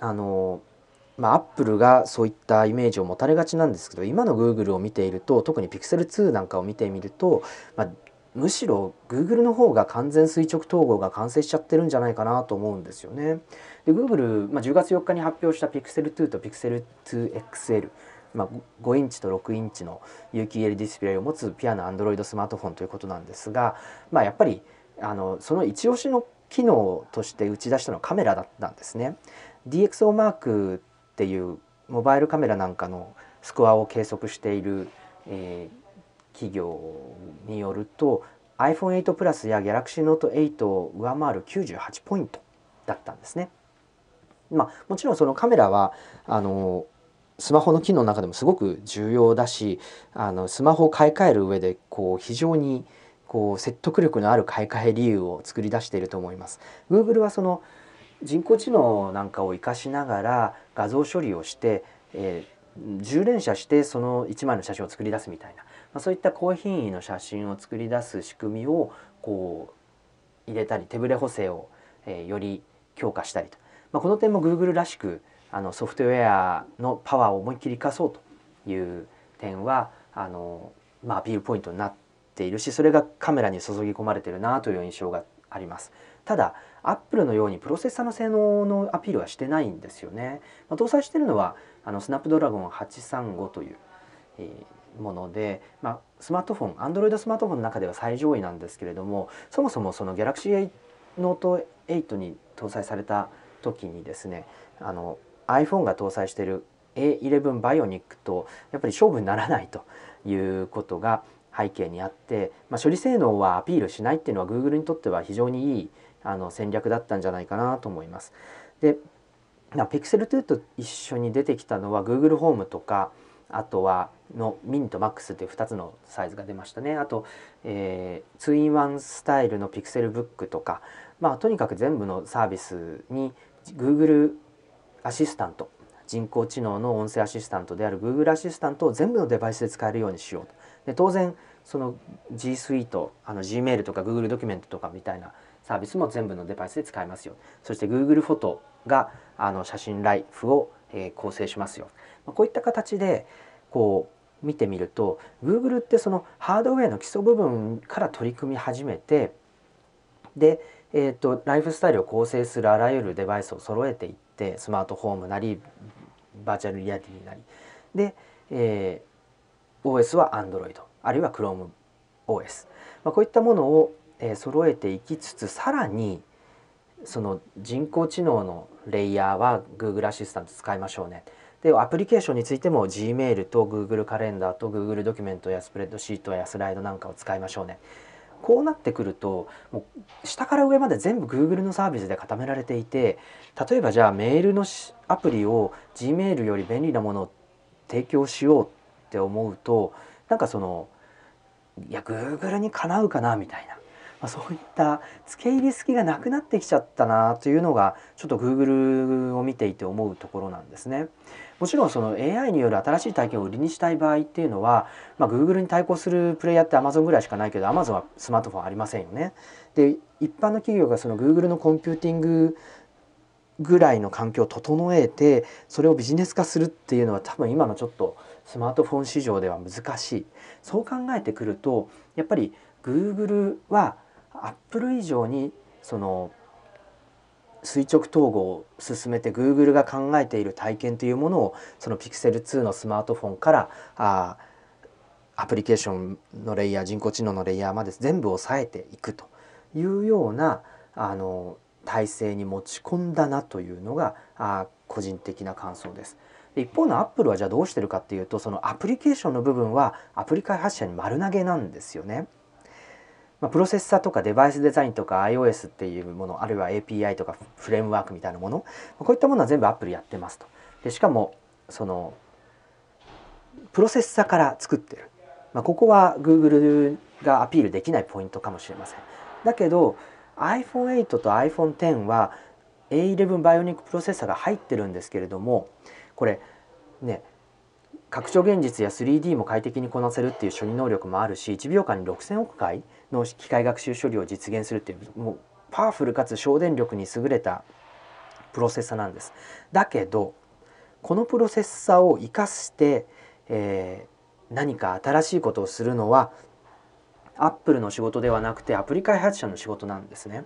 [0.00, 0.60] あの
[1.16, 7.44] まあ、アップルがそういったイメージを持たれがちなんですけど今の Google を見ていると特に Pixel2 なんかを見てみると、
[7.76, 7.90] まあ、
[8.34, 13.38] むしろ Google の方が完全垂直統合が完成しちゃってるんじゃないかなと思うんですよね。
[13.86, 17.90] で Google、まあ、10月4日に発表した Pixel2 と Pixel2XL
[18.34, 18.48] まあ、
[18.82, 23.76] 5インチと6インチの有機 EL ディスプレイを持つピアノアンドロイドスマートフォンということなんですが、
[24.10, 24.60] まあ、やっぱり
[25.00, 29.16] あのその一押しの機能として打ち出したのはカメラだったんですね。
[29.68, 34.88] DxO マークっていうモバイルカメラなんかのスコアを計測している、
[35.26, 37.16] えー、企業
[37.46, 38.24] によると
[38.58, 42.40] iPhone8 プラスや Galaxy Note 8を上回る98ポイント
[42.86, 43.48] だったんですね。
[44.50, 45.92] まあ、もちろんそのカメラは
[46.26, 46.86] あの
[47.38, 49.80] スマホの機能の中でもすごく重要だし
[50.12, 52.84] あのスマホを買い替える上でこう非常に
[53.26, 56.60] こう説得力のある買い替え理由を作り出していると思います。
[56.90, 57.62] Google はその
[58.22, 69.74] 人工知能なんかを生かしながら画像処理をして、えー、10連写してその1枚の写真を作り出すみたいな、まあ、そういった高品位の写真を作り出す仕組みをこ
[70.46, 71.68] う入れたり手ぶれ補正を、
[72.06, 72.62] えー、より
[72.94, 73.58] 強化したりと、
[73.92, 75.20] まあ、この点も Google らしく
[75.54, 78.20] あのソフトウェアのパワーを思いっきり生かそうと
[78.68, 79.06] いう
[79.38, 80.72] 点はあの、
[81.06, 81.94] まあ、アピールポイントになっ
[82.34, 85.92] ているしそれがカメラに注ぎ込まれてるなという印象があります。
[86.24, 90.40] ただアップルのようにプロセッサーの性能のアピールはしてないんですよね。
[90.68, 93.76] まあ、搭載しているのはあのスナップドラゴン835という、
[94.38, 100.70] えー、もので、まあ、スマートフォンアンドロイドスマートフォンの中では最上位なんですけれどもそもそもその Galaxy
[101.16, 103.28] Note 8に搭載された
[103.62, 104.46] 時にですね
[104.80, 106.64] あの iPhone が搭載している
[106.96, 109.84] A11 バイオニックとやっぱり勝負にならないと
[110.26, 111.22] いうことが
[111.56, 115.90] 背景にあって、まあ、処理性能はアピールしないっていうのは Google にとっては非常にいい
[116.22, 118.32] あの戦略だったんじゃないかなと思います。
[118.80, 118.96] で
[119.72, 123.10] Pixel 2と一緒に出てきたのは Google ホームとか
[123.50, 127.24] あとはのミニとマックスという2つのサイズが出ましたねあと、
[127.64, 130.80] えー、2-in-1 スタイルの Pixel Book とか
[131.20, 133.32] まあとにかく全部のサービスに
[133.76, 134.32] Google
[135.04, 135.70] アシスタント
[136.06, 140.54] 人工知能の音声アシスタントである Google アシスタントを全部のデバイスで使えるようにしようと。
[140.86, 141.94] で当然その
[142.32, 151.88] G Suite あの Gmail とか Google ドキュメントとかみたいなサービスも全部のデバイスで使えますよそして Google フォトがあの写真ライフを、えー、構成しますよ
[152.26, 153.26] まこういった形で
[153.70, 154.10] こ
[154.42, 159.32] う見てみると Google ってそのハードウェアの基礎部分から取り組み始めて
[160.36, 160.60] で、
[160.92, 165.60] えーと、ライフスタイルを構成するあらゆるデバイスを揃えていっってスマートフォームなり
[166.44, 167.40] バーチャルリアリティなり
[167.94, 168.14] で、
[168.50, 172.66] えー、OS は Android あるいは ChromeOS、
[173.04, 176.20] まあ、こういったものを、えー、揃えていきつつさらに
[177.04, 181.22] その人工知能のレイヤーは Google アシスタント使いましょうね。
[181.62, 187.78] でアプリケーションについても Gmail と Google カレンダーと Google ドキュメントやスプレッドシートやスライドなんかを使いましょうね。
[188.44, 193.18] こうなってくるともう下から上まで全部 Google のサービスで固められていて
[193.70, 194.66] 例えばじゃあメールの
[195.08, 197.32] アプリを Gmail より便利なものを
[197.88, 198.68] 提供しようっ
[199.08, 199.94] て思うと
[200.28, 200.88] なんかその
[201.88, 203.78] いや Google にかなうかなみたいな。
[204.24, 211.08] まあ、そういった付け入り隙がなくなってきちゃったなというのがちょっと Google を見ていて思うところなんですね。
[211.60, 214.86] もちろんその AI による新しい体験を売りにしたい場合っていうのは、
[215.18, 219.34] まあ、Google に対抗するプレイヤーって Amazon ぐらいしかないけど Amazon はスマートフォンありませんよね。
[219.74, 222.56] で一般の企業がその Google のコンピューティング
[223.60, 230.26] ぐらいの環境を整えてそれをビジネス化するっていうのは多分今のちょっとスマートフォン市場では難しい
[230.62, 233.96] そう考えてくるとやっぱり Google は
[234.34, 236.30] アップル以上にその
[237.62, 244.36] 垂直統合を進めて Google が考えている体験というものをその Pixel 2のスマートフォンからあ
[245.36, 249.24] アプリケーションのレイヤー人工知能のレイヤーまで全部抑えていくと
[249.74, 250.62] いうような
[250.94, 256.16] あの体制に持ち込んだなというのがあ個人的な感想です。
[256.56, 262.28] 一方のアップルはじゃあどうしてるかっていうとそのアプリケーションの部分はアプリ開発者に丸投げなんですよね。
[263.44, 268.64] まあ、プロセッサーとかデバイスデザインとか iOS っていうものあるいは API とかフレームワークみたいなもの
[268.98, 270.46] こういったものは全部アップルやってますと。
[270.82, 271.34] でしかも
[271.68, 272.14] その
[273.74, 275.10] プロセッサーから作ってる、
[275.52, 278.98] まあ、ここは Google がアピールできないポイントかもしれません。
[279.44, 279.96] だけど
[280.38, 282.32] iPhone8 と iPhone10 は
[282.88, 285.68] A11 バイオニックプロセッサーが入ってるんですけれども
[286.16, 286.40] これ
[287.02, 287.22] ね
[288.14, 295.38] 拡張現実や 3D も快適にこなせるっていう処理能力もあるし1秒間に6,000億回の機械学習処理を実現するっていうもう
[295.72, 297.64] パワフルかつ省電力に優れた
[298.52, 299.32] プロセッサなんです。
[299.72, 300.32] だけど
[301.02, 303.04] このプロセッサを生かして、
[303.48, 306.30] えー、何か新しいことをするのは
[307.36, 310.44] アップルの仕事ではなくてアプリ開発者の仕事なんですね。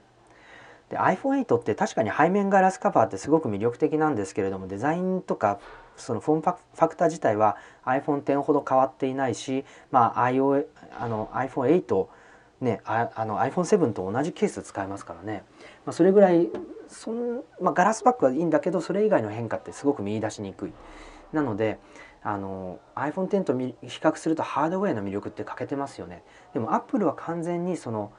[0.89, 5.61] で iPhone8 って確かに背面ガラスカバーってすごく魅力的なんですけれどもデザインとか
[5.99, 10.65] そのフォームファクター自体は iPhone10 ほど変わっていないし、まあ、IO
[10.99, 12.07] あの iPhone8
[12.61, 15.45] ね、ああの iPhone7 と同じケース使えますからね、
[15.87, 16.49] まあ、それぐらい
[16.89, 20.73] そん、まあ、ガラスバッグはいいんだけどそれ以外の変化ってすごく見出しにくい。
[21.33, 21.79] なので
[22.23, 26.25] あの iPhone10 と比較するとハードウェアの魅力って欠けてますよね。
[26.53, 28.13] でも Apple は完全にその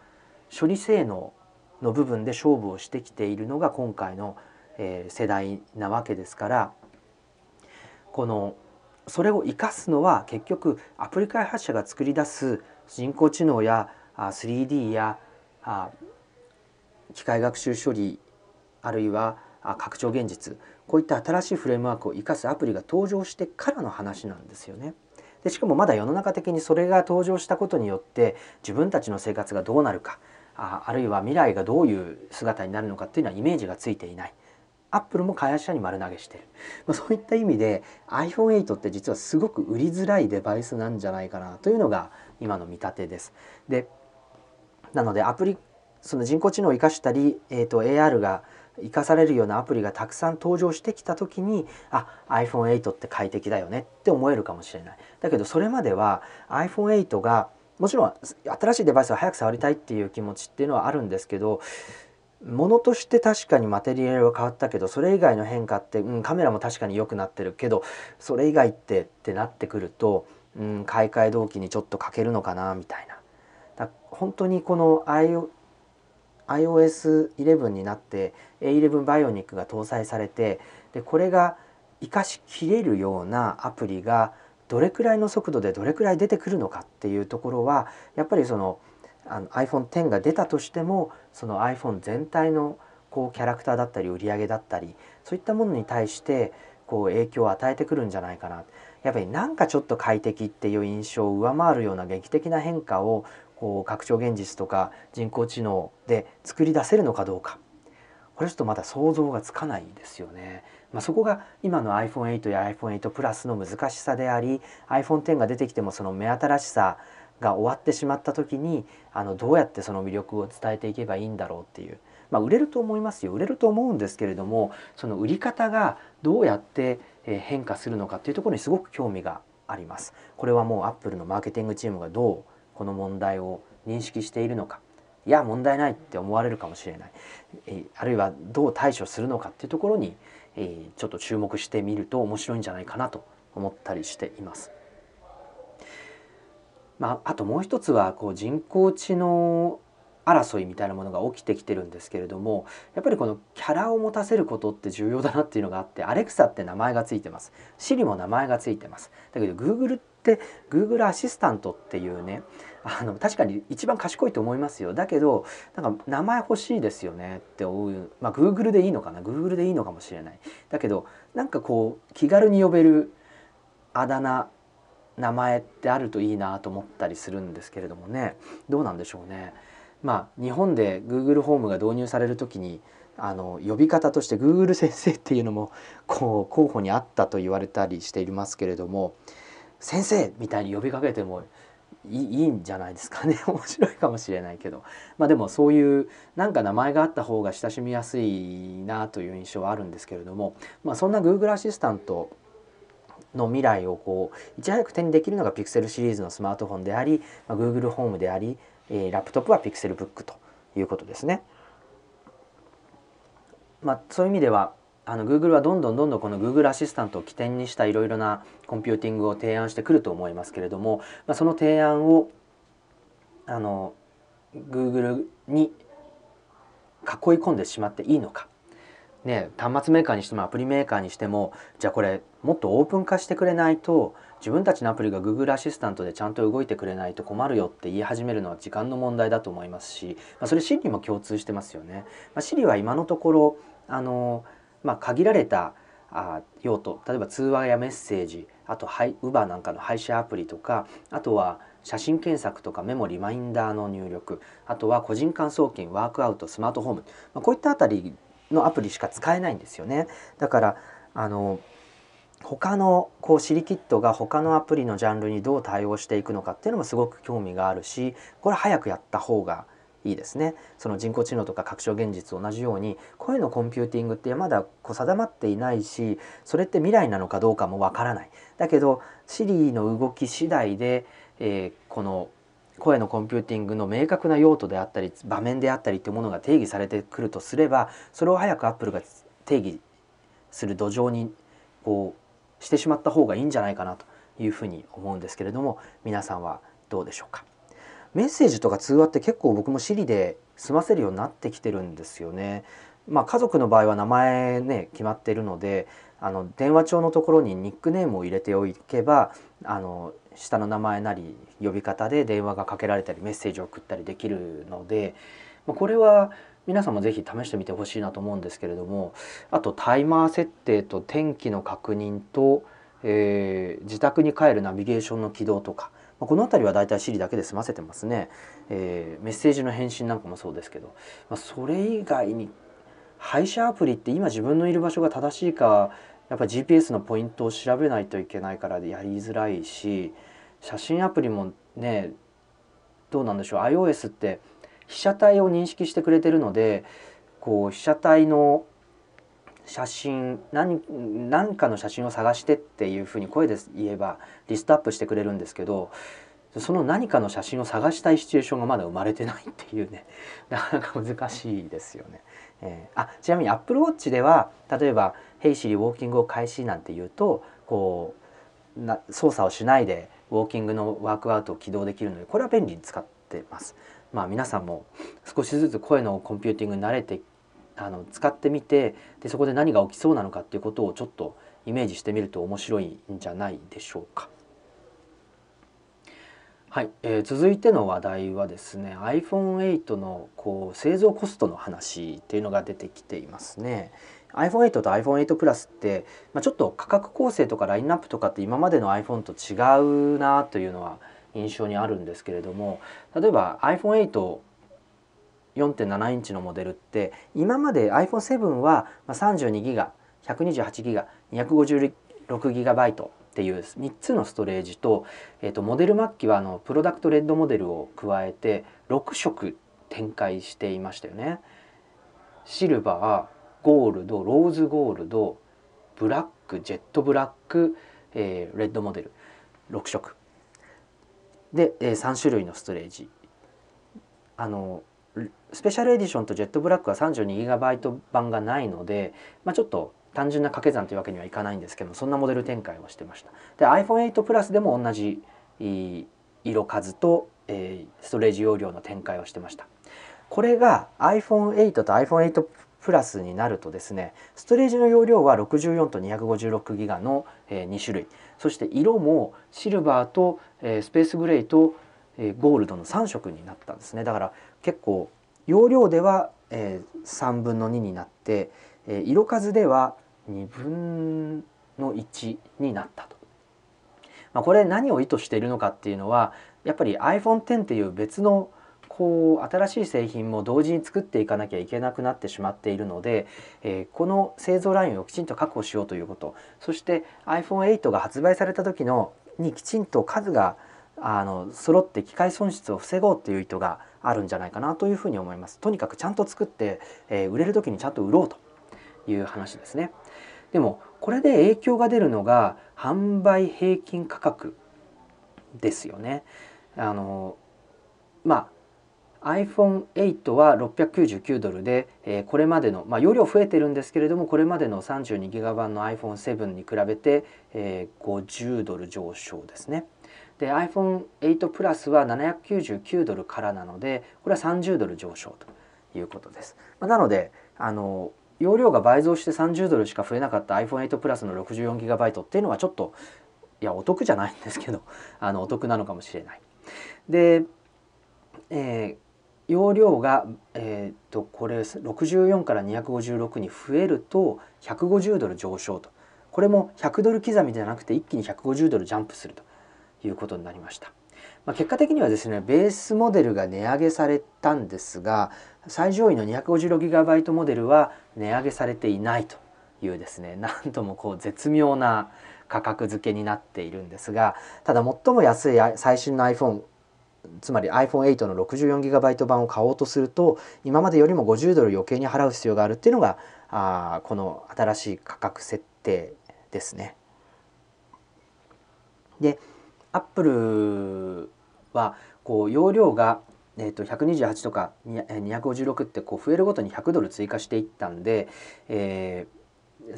[0.58, 1.34] 処理性能
[1.82, 4.38] の部分で勝負をしてきているのが今回の、
[4.78, 6.74] えー、世代なわけですから
[8.12, 8.56] この
[9.08, 15.18] それを生かすのは結局アプリ開発者が作り出す人工知能や 3D や
[17.14, 18.20] 機械学習処理
[18.82, 19.38] あるいは
[19.78, 24.94] 拡張現実こういった新しいフレームワークを生かすアプリが登場してからの話なんですよね。
[25.44, 30.20] でしかもまだ世の中的にそれが登場したことによって自分たちの生活がどうなるか
[30.58, 34.34] ああるいは未来がどういう姿になるのかっていうのはイメージがついていない。
[34.92, 36.44] アップルも開発者に丸投げしてる、
[36.88, 43.34] まあ、そういった意味で iPhone8 って実はすごく売りづらいデバイスなんじゃないかなというのが今の見立てです。
[43.68, 43.88] で
[44.94, 45.58] なのでアプリ
[46.02, 48.44] その人工知能を生かしたり、えーと、AR が
[48.82, 58.14] 生かされるようなアプリがたくさん登場してきた時にあ iPhone8 って快適だよねって思えるかもしれないだけどそれまでは iPhone8 がもちろん
[58.60, 61.62] 新しいデバイスを早く触りたいっていう気持ちっていうのはあるんですけど
[62.46, 67.84] ものとして確かにマテリアルは変わったけどそれ以外の変化って、うん、カメラも確かに良くなってるけど
[68.18, 70.26] それ以外ってってなってくると、
[70.58, 73.18] うん、買い替え動機にちょっと欠けるのかなみたいな。
[73.76, 75.04] だ本当にこの
[76.48, 80.60] iOS11 になって A11 バイオニックが搭載されて
[80.94, 81.58] でこれが
[82.02, 84.34] 生かしきれるようなアプリが
[84.70, 88.80] どれくらいの速度でどれくらい出てくるのかっていうところはやっぱりその
[89.28, 92.78] あの iPhone10 が出たとしてもその iPhone 全体の
[93.10, 96.54] こうキャラクターだったり売り上げだったりそういったものに対して
[96.86, 98.64] こう影響を与えてくるんじゃないかな
[99.04, 107.60] やっぱりなんかちょっと快適っていう印象を上回るような劇的な変化をこう拡張現実とか人工知能で作り出せるのかどうか
[108.36, 110.64] これちょっとまだ想像がつかないですよね。
[110.94, 116.98] まあ、そこが今の iPhone8 や iPhone8 プラスの難しさであり iPhone10 が出てきてもその目新しさ
[117.40, 122.00] が終わってしまった時にあのどうやってその魅力を伝えていけばいいんだろうっていう、
[122.32, 130.16] まあ、売れると思いますよ売れると思うんですけれどもその売り方がどうやって変化するのかっていうところにすごく興味があります。
[130.36, 134.80] これはもうアップルのマーケティングチームがどうこの問題を認識しているのか
[135.28, 137.12] いや問題ないって思われるかもしれない、
[137.68, 140.16] えあるいはどう対処するのかっていうところに、
[140.56, 144.72] えちょっと注目してみると面白いんじゃないかなと思ったりしています。
[147.00, 149.80] まあ、あともう一つはこう人工知能
[150.26, 157.52] 争いみたいなものが起きてきてるんですけれどもやっぱりこのキャラを持たせることって重要だなっていうのがあってアレクサって名前がついてます。
[157.78, 159.12] シリも名前がついてます。
[159.34, 162.44] だけど Google って Google アシスタントっていうね
[162.84, 164.94] あの確かに一番賢いと思いますよ。
[164.94, 169.22] だけどなんか名前欲しいですよねって思うまあ Google でいいのかな。
[169.22, 170.40] Google でいいのかもしれない。
[170.70, 173.14] だけどなんかこう気軽に呼べる
[173.94, 174.50] あだ名
[175.20, 178.38] 名前ってあるといいなと思ったりするんですけれどもね。
[178.70, 179.54] どうなんでしょうね。
[180.02, 182.80] まあ日本で Google ホームが導入される時に
[183.18, 185.72] あの呼び方として Google 先生っていうのも
[186.08, 189.14] こう候補にあったと言われたりしていますけれども
[189.82, 191.44] 先生みたいに呼びかけても
[192.10, 193.38] いいんじゃないですかね。
[193.46, 194.84] 面白いかもしれないけど。
[195.18, 200.56] まあでもそういうなんか名前があった方が親しみやすいなという印象はあるんですけれども、
[200.86, 202.30] まあ、そんな Google アシスタント
[203.36, 208.58] の未来をこをいち早く手にできるのが Pixel シリーズのスマートフォンであり、まあ、Google ホームであり、
[208.90, 210.36] えー、ラップトップは Pixel Book と
[210.76, 211.42] いうことですね。
[213.82, 214.74] まあ、そういう意味では
[215.06, 222.30] あの Google はどんどんどんどんこの Google アシスタントを起点にしたいろいろなコンピューティングを提案してくると思いますけれども、まあ、その提案を
[223.46, 223.94] あの
[224.56, 225.72] Google に囲い
[227.40, 228.48] 込んでしまっていいのか
[229.26, 242.06] ね、端末メーカーにしてもアプリメーカーにしてもじゃあこれもっとオープン化してくれないと自分たちのアプリが Google アシスタントでちゃんと動いてくれないと困るよって言い始めるのは時間の問題だと思いますし、まあ、それ Siri も共通してますよね。
[242.34, 244.46] まあ、Siri は今のところあの、
[244.84, 245.74] まあ、限られた
[246.12, 258.16] あ用途例えば通話やメッセージあと Uber なんかの配車アプリとかあとは写真検索とかメモリマインダーの入力あとは個人間送金ワークアウトスマートフォーム、まあ、こういったあたり
[258.52, 260.08] のアプリしか使えないんですよね。
[260.40, 260.76] だから
[261.14, 261.60] あの
[262.44, 269.66] 他のこうシリキットが他のアプリのジャンルにどう対応していくのかっていうのもすごく興味があるしこれ早くやった方が
[270.06, 270.56] いいですね。
[270.78, 278.30] その人工知能とか拡張現実と同じように声のコンピューティングってまだこう定まっていないしそれって未来なのかどうかもわからない。
[278.58, 281.06] だけどシリの動き次第で、
[281.40, 282.30] えー、この
[282.80, 289.02] 声のコンピューティングの明確な用途であったり場面であったりというものが定義されてくるとすればそれを早くアップルが
[289.46, 289.80] 定義
[290.50, 291.32] する土壌に
[291.84, 292.29] こう
[292.60, 294.06] してしまった方がいいんじゃないかなと
[294.40, 297.46] いうふうに思うんですけれども皆さんはどうでしょうか？
[298.14, 302.64] メッセージとか通話って結構僕も Siri で済ませるようになってきてるんですよね。
[303.08, 305.88] まあ、家族の場合は名前ね決まってるので
[306.20, 315.16] あの電話帳のところにニックネームを入れておけばあの下の名前なり呼び方で電話がかけられたりメッセージを送ったりできるので、
[315.66, 316.32] まあ、これは
[316.70, 319.16] 皆さんも是非試してみてほしいなと思うんですけれども
[319.50, 322.62] あとタイマー設定と天気の確認と、
[323.02, 328.30] えー、自宅に帰るナビゲーションの起動とか、まあ、この辺りはだいたい Siri だけで済ませてますね、
[328.70, 330.94] えー、メッセージの返信なんかもそうですけど、
[331.28, 332.52] まあ、それ以外に
[333.18, 335.90] 配車アプリって今自分のいる場所が正しいか
[336.30, 340.14] やっぱ GPS のポイントを調べないといけないからやりづらいし
[340.62, 342.12] 写真アプリもね
[343.10, 344.40] どうなんでしょう iOS って
[344.90, 346.84] 被写体を認識してくれてるので
[347.40, 348.66] こう被写体の
[349.66, 350.82] 写真何
[351.30, 355.92] 何かの写真を探してっていうふうに声で言えばリストアップしてくれるんですけど
[356.58, 360.06] その何かの写真を探したいシチュエーションがまだ生まれてないっていうね
[360.50, 362.22] なかなか難しいですよね。
[362.62, 368.16] えー、あちなみに Apple Watch では例えば「Hey Siri ウォーキングを開始」なんて言うとこ
[368.76, 373.76] うな操作をしないでウォーキングのワークアウトを起動できるのでこれは便利に使ってます。
[374.14, 374.86] まあ、皆さんも
[375.36, 377.22] 少しずつ声のコンピューティングに慣れて
[377.76, 384.30] あの使ってみてでそこで何が起きそうなのかっていうことをちょっとイメージしてみると面白いんじゃないでしょうか。
[386.72, 393.92] はい、えー、続いての話題はですね iPhone8 のこう製造コストの話っていうのが出てきていますね。
[394.34, 401.00] iPhone8 と iPhone8 プラスって、まあ、ちょっと価格構成とかラインナップとかって今までの iPhone と違うなというのは
[401.36, 402.80] 印象にあるんですけれども
[403.16, 404.40] 例えば iPhone8
[405.56, 409.92] 4.7インチのモデルって今まで iPhone7 は32ギガ
[410.26, 415.06] 128ギガ256ギガバイトっていう3つのストレージと,、
[415.42, 419.58] えー、とモデル末期はあのプロダクトレッドモデルを加えて6色
[419.90, 421.40] 展開していましたよね。
[422.46, 425.38] シルバーゴールドローズゴールド
[425.98, 427.76] ブラックジェットブラック、
[428.14, 429.12] えー、レッドモデル
[429.72, 430.16] 6色
[431.54, 433.10] で、えー、3種類のストレージ。
[434.38, 434.84] あの
[435.52, 443.32] スペシャルエディションとジェットブラックは 32GB 版がないので、まあ、ちょっと単純な掛け算というわけにはいかないんですけどそんなモデル展開をしてました。
[443.58, 445.22] で iPhone8 プラスでも同じ
[446.44, 449.68] 色数と、えー、ストレージ容量の展開をしてました。
[450.30, 452.46] これが iPhone8 と iPhone8
[452.82, 458.08] プラスになるとですねストレージの容量は64と256ギガの、えー、2種類。
[458.40, 461.76] そして色もシルバーと、えー、スペースグレーと、
[462.18, 464.32] えー、ゴールドの3色になったんですねだから
[464.62, 465.12] 結構
[465.46, 468.50] 容量では、えー、3分の2になって、
[468.88, 469.96] えー、色数では
[470.32, 471.44] 2分
[471.78, 473.18] の1になったと。
[474.34, 476.34] まあ、これ何を意図しているのかっていうのは
[476.64, 478.52] やっぱり iPhone X っていう別の
[479.00, 483.28] こう新しい製品も同時に作っていかなきゃいけなくなってしまっているので、
[483.64, 490.58] えー、この製造ラインをきちんと確保しようということそして iPhone8 が発売された時のにきちんと数が
[490.98, 495.60] あの揃って機械損失を防ごうという意図があるんじゃないかなというふうに思います。
[495.60, 498.36] とにかくちゃんと作って、えー、売れる時にちゃんと売ろうと
[499.10, 499.92] いう話ですね。
[500.52, 504.58] でもこれで影響が出るのが販売平均価格
[505.62, 506.26] ですよね。
[506.76, 507.38] あの
[508.26, 508.59] まあ
[509.22, 519.86] iPhone8 は699ドルで、えー、これまでの、まあ、容量増えてるんですけれどもこれまでの32ギガ版の iPhone7 に比べて、えー、50ドル上昇ですね。
[520.38, 525.48] で iPhone8 プラスは799ドルからなのでこれは30ドル上昇と
[525.98, 526.56] いうことです。
[526.80, 532.94] まあなのであの容量が倍増して30ドルしか増えなかった iPhone8 プラスの 64GB っていうのはちょっと
[533.60, 534.82] いやお得じゃないんですけど
[535.20, 536.42] あのお得なのかもしれない。
[537.10, 537.44] で、
[538.50, 539.09] えー、
[539.50, 545.90] 容量が、えー、とこれ64から256に増えると150ドル上昇と
[546.32, 549.44] これも100ドル刻みじゃなくて一気に150ドルジャンプすると
[550.08, 550.92] いうことになりました。
[551.46, 555.32] まあ、結果的にはですねベースモデルが値上げされたんですが
[555.68, 559.38] 最上位の 256GB モデルは値上げされていないと
[559.82, 562.12] いうですねなんともこう絶妙な
[562.48, 566.62] 価格付けになっているんですがただ最も安い最新の iPhone
[567.42, 573.18] つまり iPhone8 の 64GB 版を買おうとすると今までよりも50ドル余計に払う必要があるっていうのが
[573.50, 576.14] あこの新しい価格設定
[576.52, 576.96] ですね。
[579.20, 579.40] で
[579.92, 581.30] アップル
[581.74, 583.22] はこう容量が
[583.60, 588.30] えー、と128とか256ってこう増えるごとに100ドル追加していったんで、
[588.70, 589.39] えー、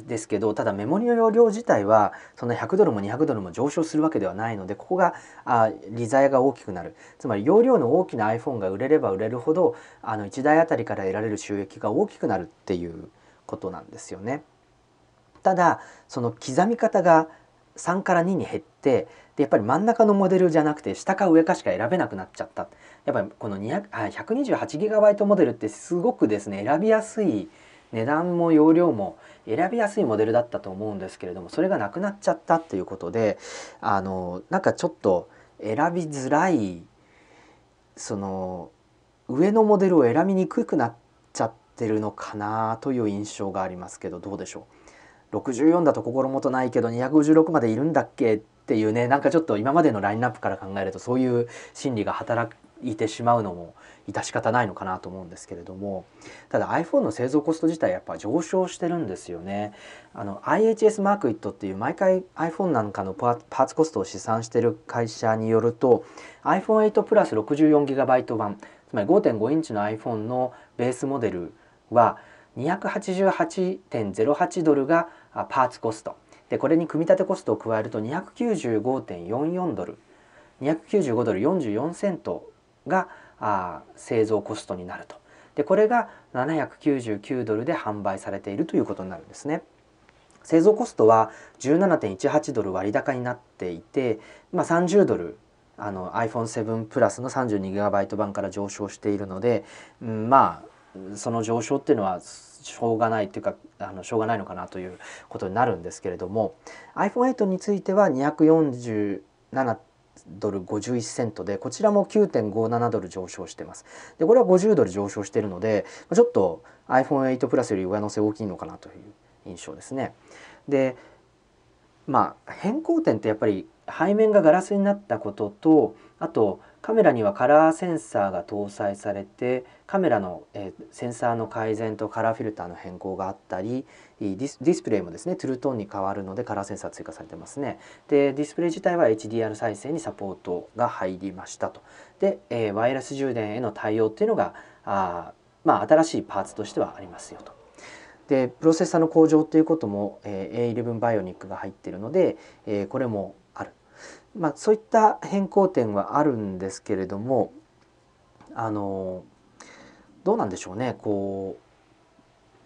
[0.07, 5.15] ですけどただメモリの容量自体はそんな100ドルも200ドルも上昇するわけではないのでここが
[5.45, 13.09] あ利ザヤが大きくなるつまり容量の大きな iPhone が売れれば売れるほどあの1台あたりから得られる収益が大きくなるっていう
[13.45, 14.43] ことなんですよね。
[15.43, 17.27] ただその刻み方が
[17.77, 22.67] 3から2に減ってでやっぱり真ん中のモデルじゃなくて下か上かしか選べなくなっちゃった
[23.05, 27.49] やっぱりこの 128GB モデルってすごくですね選びやすい
[27.91, 33.37] 値段も容量も選びやすいモデルだったと思うんですけれどもそれがなくなっちゃったっていうことで
[33.81, 35.29] あのなんかちょっと
[35.61, 36.83] 選びづらい
[37.95, 38.71] その
[39.27, 40.95] 上のモデルを選びにくくなっ
[41.33, 44.67] ちゃってるのかなという印象がありますけどどうでしょ
[45.31, 53.75] う？64だと心もとないけど256までいるんだっけっていうねなんかちょっと今までのラインナップから考えるとそういう心理が働いてしまうのも
[54.09, 56.05] 致し方ないのかなと思うんですけれども
[56.49, 59.73] ただ iPhone の製造コスト自体やっぱ上昇してるんですよね。
[60.13, 66.03] あの IHS マークイットっていう毎回 iPhone なんかのパーツコストを試算してる会社によると
[66.43, 68.57] iPhone8 プラス 64GB 版
[68.89, 71.53] つまり5.5インチの iPhone のベースモデル
[71.89, 72.17] は
[72.57, 76.17] 288.08ドルがパーツコスト
[76.49, 79.97] でこれに組み立てコストを加えると295.44ドル
[80.61, 82.51] 295ドル44セント
[82.87, 83.07] が
[83.41, 85.17] あ製造コストになると
[85.55, 89.63] でこれが799ドルで販売されているということになるんですね。
[90.43, 94.19] 製造コストは17.18ドル割高になっていて、
[94.51, 95.37] まあ、30ドル
[95.77, 99.63] あの iPhone7 プラスの 32GB 版から上昇しているので、
[100.01, 106.55] うん、まあその上昇っていうのはしょうがないっていうかあのしょうがないのかなということになるんですけれども
[106.95, 109.77] iPhone8 については247
[110.27, 113.85] ドル51セントでこちらも9.57ドル上昇してます。
[114.19, 118.95] でこれは50ドル上昇しているのでちょっと iPhone8 プラスより上乗せ大きいのかなという
[119.45, 120.13] 印象ですね。
[120.67, 120.95] で
[122.07, 133.85] まあ変更点ってやっぱり背面がガラスになったこととあとカメラにはカラーセンサーが搭載されてカメラの、えー、センサーの改善とカラーフィルターの変更があったり
[134.19, 137.79] ディスプレイもですねトゥルートーンに変わるのでカラーセンサー追加されてますね。
[138.07, 141.81] でディスプレイ自体は HDR 再生にサポートが入りましたと。
[142.19, 144.53] で、えー、ワイヤレス充電への対応っていうのが
[144.83, 147.53] あまあ新しいパーツとしてはありますよと。
[148.27, 153.35] でプロセッサーの向上っていうことも、えー、A11 バイオニックが入っているので、えー、これも
[154.35, 157.51] まあ、そういった変更点はあるんですけれども
[158.55, 159.23] あの
[160.23, 161.71] どうなんでしょうねこう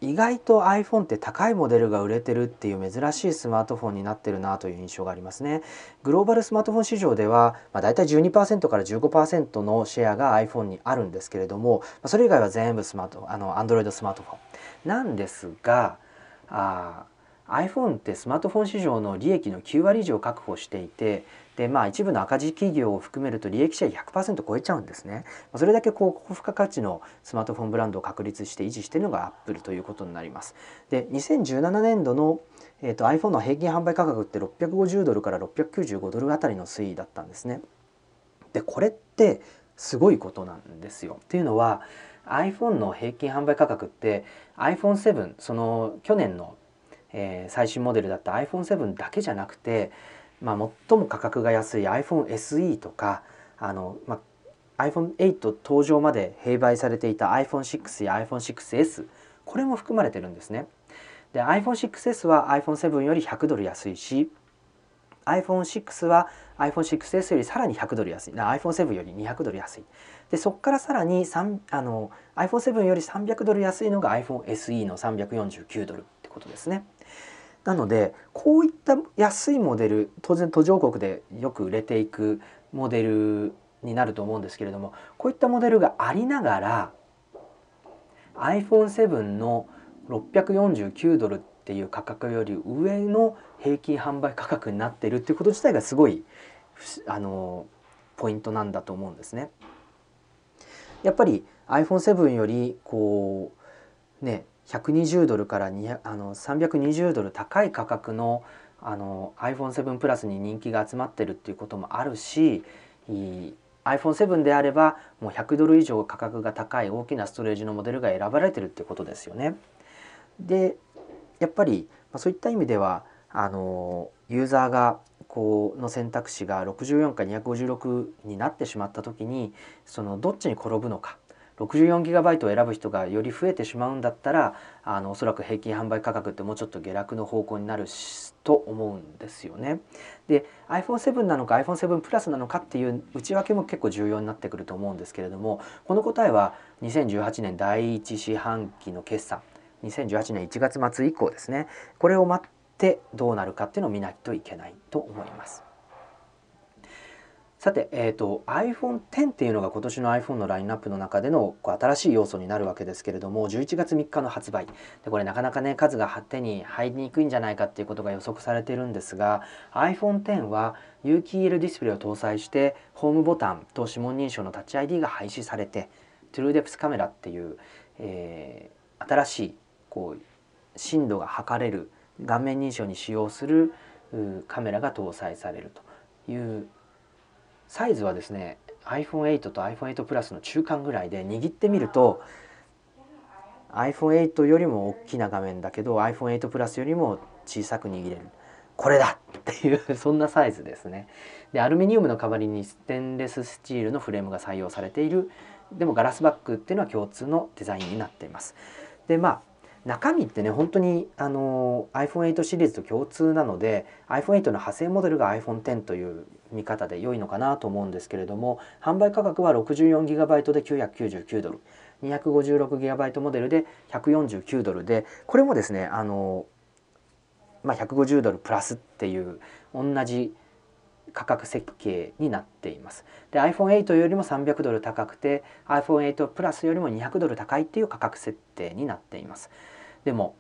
[0.02, 5.64] 意外と iPhone って高いモデルが売れてるっていう珍しいスマートフォンになってるなという印象がありますね。
[6.04, 14.38] グローバルスマートフォン市場では、まあ、大体12%から15%のシェアが iPhone にあるんですけれどもそれ以外は全部スマートあの Android スマートフォン
[14.90, 15.98] なんですが
[16.50, 17.06] あ
[17.48, 21.26] iPhone ってスマートフォン市場の利益の9割以上確保していて
[21.56, 25.24] でまあ一部の赤字企業を含めると利益シェア100%超えちゃうんですね。
[25.56, 30.56] それだけこう高付加価値のスマートフォンブランドを確立して維持しているのがアップルということになります。
[30.90, 32.40] で2017年度の
[32.82, 37.62] えーと、iPhone の平均販売価格って650ドルから695ドルあたりの推移だったんですね。
[38.54, 39.42] でこれって
[39.76, 41.18] すごいことなんですよ。
[41.22, 41.82] っていうのは
[42.26, 44.26] iPhone の平均販売価格って
[44.58, 46.56] iPhone7 その去年の、
[47.14, 49.92] えー、最新モデルだった iPhone7 だけじゃなくて
[50.46, 53.24] まあ、最も価格が安い iPhone SE とか
[53.58, 54.22] あの、ま
[54.78, 59.08] あ、iPhone8 登場まで併売されていた iPhone6 や iPhone6S
[59.44, 60.68] これも含まれてるんですね。
[61.34, 64.32] で iPhone6S は iPhone7 より100ドル安いし
[65.26, 66.30] iPhone6 は
[66.60, 69.84] iPhone6S よりさらに100ドル安い iPhone7 より200ドル安い
[70.30, 71.26] でそこからさらに
[71.72, 76.86] あの iPhone7 より300ドル安いのが iPhone SE の349ドルってことですね。
[77.66, 82.40] なのでこういった安いモデル当然途上国でよく売れていく
[82.72, 83.54] モデル
[83.84, 86.92] になると思うんですけれどもこういったモデルがありながら
[88.36, 89.68] iPhone7 の
[90.10, 96.24] 649ドルっていう価格より上の平均販売価格になってるっていうこと自体がすごい
[97.08, 97.66] あの
[98.18, 99.50] ポイントなんだと思うんですね。
[101.02, 103.52] やっぱり iPhone7 よりこ
[104.22, 108.44] うね120ドルからあの320ドル高い価格の
[108.82, 112.64] あの iPhone7 プラスに人気が集まってるっていうこともあるし
[113.10, 119.56] iPhone7 であればもう100ドル以上価格が高い大きなストレージのモデルが選ばれてるっていうことですよね。
[120.40, 120.78] で
[121.40, 129.54] やっぱりそういった意味ではあのユーザーがこうの選択肢が64か256になってしまった時に
[129.86, 131.18] そのどっちに転ぶのか
[131.58, 137.86] 64GB を選ぶ人がより増えてしまうんだったらあのおそらく平均販売価格ってもうちょっと下落の方向になる
[138.44, 139.80] と思うんですよね。
[140.28, 149.42] で iPhone7 なのか iPhone7 プラスなのかっていう内訳も結構重要になってくると思うんですけれどもこの答えは2018年第1四半期の決算
[149.84, 151.68] 2018年1月末以降ですね
[152.00, 155.65] これを待ってどうなるかっていうのを見ないといけないと思います。
[157.66, 164.68] さて、えーと、iPhone10 っていうのが今年の iPhone のラインナップの中でのこう新しい要素になるわけですけれども11月3日の発売。
[164.68, 169.42] でこれなかなかね数が手に入りにくいんじゃないかっていうことが予測されてるんですが
[169.74, 175.90] iPhone10 は有機 EL ディスプレイを搭載してホームボタンと指紋認証のタッチ ID が廃止されて
[176.34, 177.58] TrueDepth カメラっていう、
[177.98, 179.56] えー、新しい
[179.90, 180.22] こう
[180.76, 181.90] 深度が測れる
[182.28, 183.74] 顔面認証に使用する
[184.48, 185.72] カメラが搭載される
[186.28, 186.68] という
[187.68, 192.22] サイズはですね iPhone8 と iPhone8 プラスの中間ぐらいで握ってみると
[193.74, 198.22] iPhone8 よりも大きな画面だけど iPhone8 プラスよりも小さく握れる。
[198.78, 199.20] これだ!
[199.38, 201.08] っていうそんなサイズですね。
[201.52, 205.30] でアルミニウムの代わりにステンレススチールのフレームが採用されている。
[205.72, 208.56] でもガラスバッグっていうのは共通のデザインになっています。
[209.08, 209.42] でまあ
[209.86, 221.60] 中身ってね本当にあの iPhone8 シリーズと共通なので iPhone8 の派生モデルが iPhone10 という見方で良いのかなと思うんですけれども販売価格は 64GB で999ドル
[222.04, 226.48] 256GB モデルで149ドルでこれもですねあの、
[227.64, 229.40] まあ、150ドルプラスっていう
[229.74, 230.34] 同じ
[231.14, 233.06] 価格設計になっています。
[233.32, 239.50] で iPhone8 よりも300ドル高くて iPhone8 プラスよりも200ドル高いっていう価格設定になっています。
[240.06, 240.36] でも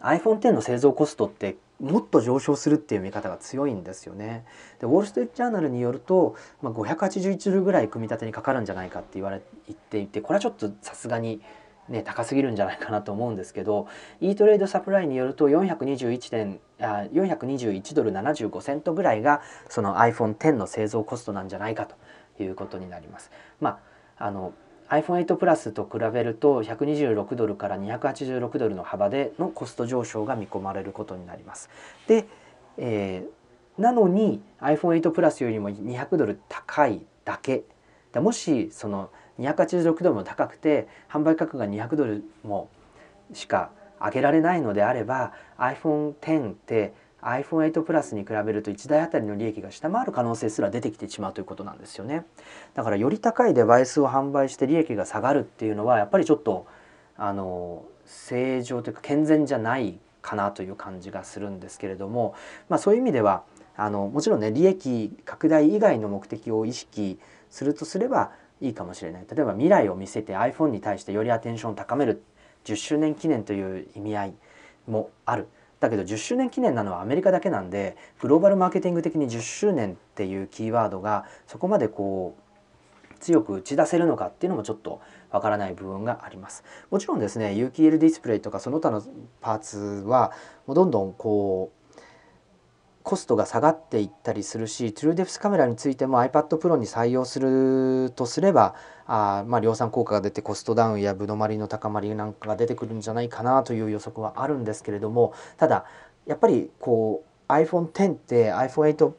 [0.00, 4.44] iPhone X の製造コストってもっと上昇するっていう見方が強いんですよね。
[4.80, 11.40] でウォール・ストリート・ジャーナルによると、まあ、581ドルぐらい組み立てにかかるんじゃないかって言われ言っていてこれはちょっとさすがに
[11.88, 13.88] ね、高すぎるんじゃないかなと思うんですけど
[14.20, 23.30] e トレードサプライによると421点あ421ドル75セントぐらいがその iPhone10 の製造コストなんじゃないかということになります。
[23.60, 23.80] ま
[24.18, 24.52] あ、あの
[24.90, 31.68] iPhone8 プラスと比べると126ドルから286ドルの幅でのコスト上昇が見込まれることになります。
[32.06, 32.26] で、
[32.78, 37.64] えー、なのに iPhone8 プラスよりも200ドル高いだけ
[38.14, 42.68] もしその286ドルも高くて販売価格が200ドルも
[43.32, 43.70] しか
[44.00, 52.24] 上げられないのであれば iPhone10 って iPhone8 プラスに比べると1台あたりの利益が下回る可能性すら出てきてしまうということなんですよね。
[52.74, 56.66] だからより高いデバイスを販売して利益が下がるっていうのはやっぱりちょっと
[57.16, 62.34] あの正常というか健全じゃないかなという感じがするんですけれども、
[62.68, 63.42] まあ、そういう意味では
[63.76, 67.18] あのもちろんね利益拡大以外の目的を意識
[67.50, 69.26] するとすればいいかもしれない。
[69.28, 72.22] 例えば未来を見せて iPhone に対してよりアテンションを高める
[72.64, 74.34] 10周年記念という意味合い
[74.86, 75.48] もある。
[75.80, 82.48] だけど10周年記念なのはアメリカだけなんでグローバルマーケティング的に10周年っていうキーワードがそこまでこう
[83.20, 85.00] 強く打ち出せるのかっていうのもちょっと
[85.30, 86.64] わからない部分があります。
[86.90, 89.02] もちろんですね有機 l ディスプレイとかその他の
[89.40, 90.32] パーツは
[90.66, 91.77] もうどんどんこう
[93.08, 98.74] コストが下がっていったりするし TrueDepth カメラについても iPad Pro に採用するとすれば
[99.06, 105.86] あまあ量産効果が出てコストダウンやぶどまりの高まりなんかが出てくるんじゃないかなという予測はあるんですけれどもただ
[106.26, 109.12] やっぱりこう iPhone10 って iPhone8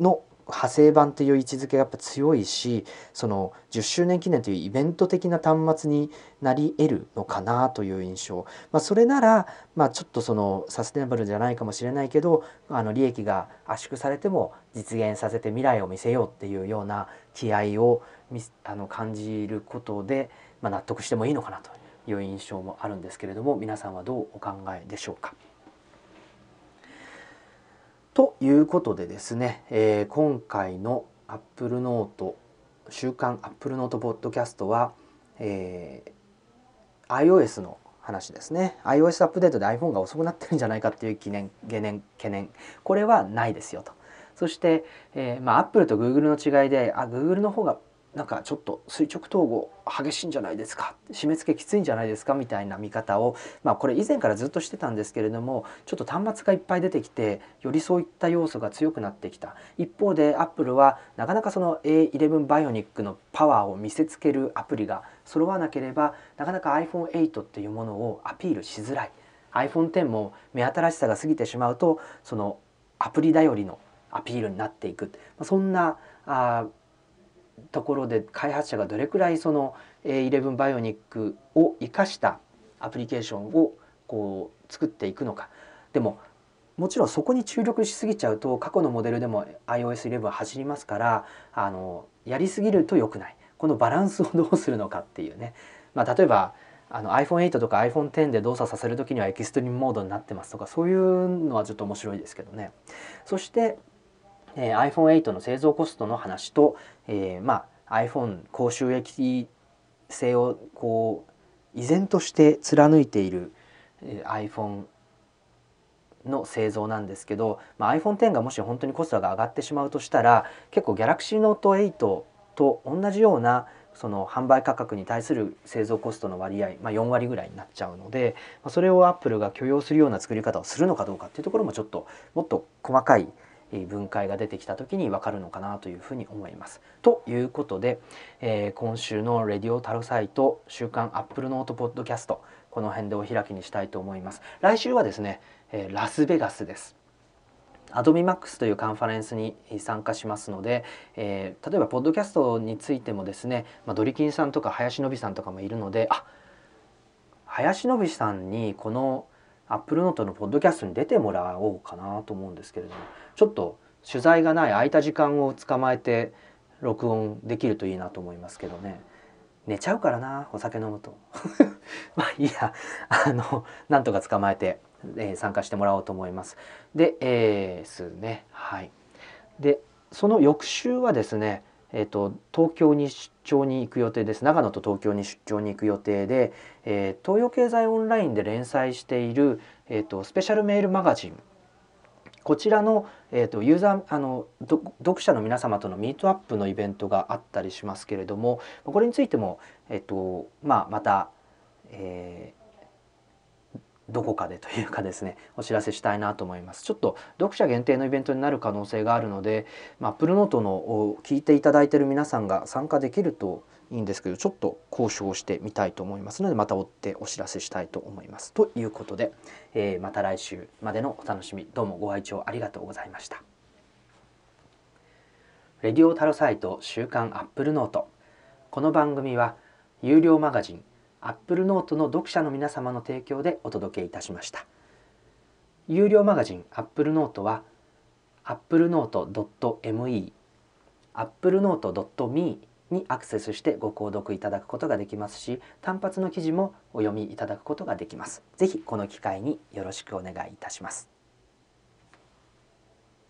[0.00, 0.20] の
[0.50, 6.10] 派生版という位置づけがやっぱ強いしその10周年記念というイベント的な端末に
[6.42, 9.46] なり得るのかなという印象、まあ、それなら、
[9.76, 18.02] まあ、ちょっとそのサステナブルじゃないかもしれないけどあの利益が圧縮されても実現させて未来を見せようっていうような気合を
[18.64, 20.30] あの感じることで、
[20.62, 21.70] まあ、納得してもいいのかなと
[22.10, 25.34] いう印象もあるんですけれども皆さんはどうお考えでしょうか？
[28.20, 32.36] ということでですね、えー、今回のアップルノート
[32.90, 34.92] 週刊アップルノートポッドキャストは、
[35.38, 38.76] えー、iOS の話ですね。
[38.84, 42.50] iOS アップデートで iPhone が遅くなってるんじゃないかっていう懸念懸念懸念。
[42.84, 43.92] これはないですよと。
[44.34, 47.78] そして、えー、まあアップルと Google の違いであ Google の方が
[48.14, 50.96] なんかちょっと垂直統合激しいんじゃないですか？
[51.12, 52.34] 締め付けきついんじゃないですか？
[52.34, 59.54] みたいな見方をまあこれ以前からずっとしてたんですけれどもちょっと端末がいっぱい出てきてよりそういった要素が強くなってきた。
[59.78, 69.12] 一方でアップルはなかなかその A11 バイオニックのパワーを見せつけるアプリが揃わなければなかなか iPhone8 っていうものをアピールしづらい。
[69.52, 72.58] iPhone10 も目新しさが過ぎてしまうとその
[72.98, 73.78] アプリ頼りの
[74.10, 75.12] アピールになっていく。
[75.42, 75.96] そんな
[76.26, 76.66] あ
[77.72, 82.38] ところで開発者がどれくらいその A11 バイオニックを生かした
[82.78, 83.72] アプリケーションを
[84.06, 85.48] こう作っていくのか。
[85.92, 86.18] でも
[86.76, 93.36] もちろんそこに注力しすぎちゃうと過去のモデルでも iOS11 走りますからあのやりすぎると良くない。
[93.58, 95.52] このバランスをどうするのかっていうね、
[95.94, 96.54] まあ、例えば
[96.88, 102.72] あの iPhone8 とか iPhone10 で動作させる時にはエキストリームモードになってますとかそういうのはちょっと面白いですけどね。
[103.26, 103.78] そして
[104.56, 106.76] えー、iPhone8 の製造コストの話と、
[107.08, 109.48] えー、まあ iPhone 高収益
[110.08, 111.24] 性をこ
[111.74, 113.52] う依然として貫いている、
[114.02, 114.84] えー、iPhone
[116.26, 121.90] の製造なんですけど、まあ、iPhone X がもし本当にコストが上がってしまうとしたら結構 Galaxy Note 8
[122.54, 133.26] と同じようなその販売価格に対する製造コストの割合、まあ、4割ぐらいになっちゃうのでまあそれをアップルが許容するような作り方をするのかどうかっていうところもちょっともっと細かい
[133.78, 136.80] 分解が出てきた時に分かるのかなというふうに思います。
[137.02, 138.00] ということで、
[138.40, 144.42] えー、今週の「レディオタルサイト週刊アップルノートポッドキャスト」この辺でお開きにしたいと思います。
[144.60, 145.40] 来週はですね、
[145.72, 147.00] えー、ラスベガスです。
[147.92, 150.84] アドビマックスというカンファレンスに参加しますので、
[151.16, 156.24] えー、例えばポッドキャストについてもですね、まあ、ドリキンさんとか林伸さんとかもいるのであ
[157.46, 159.26] 林伸さんにこの
[159.68, 163.00] アップルノートのポッドキャストに出てもらおうかなと思うんですけれども
[163.40, 166.34] ちょっと取材がない空いた時間を捕まえて
[166.82, 169.00] 録音できるといいなと思いますけどね。
[169.66, 171.16] 寝ちゃうからなお酒飲むと。
[172.16, 172.74] まあいいや。
[173.08, 174.78] あのなんとか捕まえて、
[175.16, 176.58] えー、参加してもらおうと思います。
[176.94, 178.44] でえー、すね。
[178.50, 178.90] はい。
[179.58, 179.80] で
[180.12, 181.62] その翌週はですね
[181.92, 184.44] えーと、東京に出張に行く予定です。
[184.44, 186.52] 長野と東京に出張に行く予定で、
[186.84, 191.42] えー、東洋経済オンラインで連載している、えーと、スペシャルメールマガジン
[192.42, 201.30] こちらの、えーと、ユーザーあの読者の皆様とのミートアップのイベントがあったりしますけれどもこれについても、えーとまあ、また、
[201.90, 202.54] え
[204.10, 206.84] どこかでというかですねお知らせしたいなと思います。
[206.84, 209.66] ちょっと読者限定のイベントになる可能性があるので、
[209.98, 218.52] まあ、プルノートの聞いていただいている皆さんが参加できるといいんですけどちょっと交渉してみたいと思いますのでまた追ってお知らせしたいと思います。
[218.52, 219.32] ということで、
[219.74, 223.42] えー、また来週までのお楽しみどうもご愛聴ありがとうございました。
[225.82, 228.06] レディオタロサイト週刊アップルノート
[228.70, 229.56] この番組は
[230.02, 230.84] 有料マガジン
[231.20, 234.66] アップルノートの読者の皆様の提供でお届けいたしました。
[235.88, 237.62] 有料マガジンアップルノートは
[238.44, 240.32] applenote.me
[241.14, 248.42] applenote.me にアクセスしてご購読いただくことができますし単発の記事もお読みいただくことができます。
[248.56, 251.09] ぜひこの機会によろしくお願いいたします。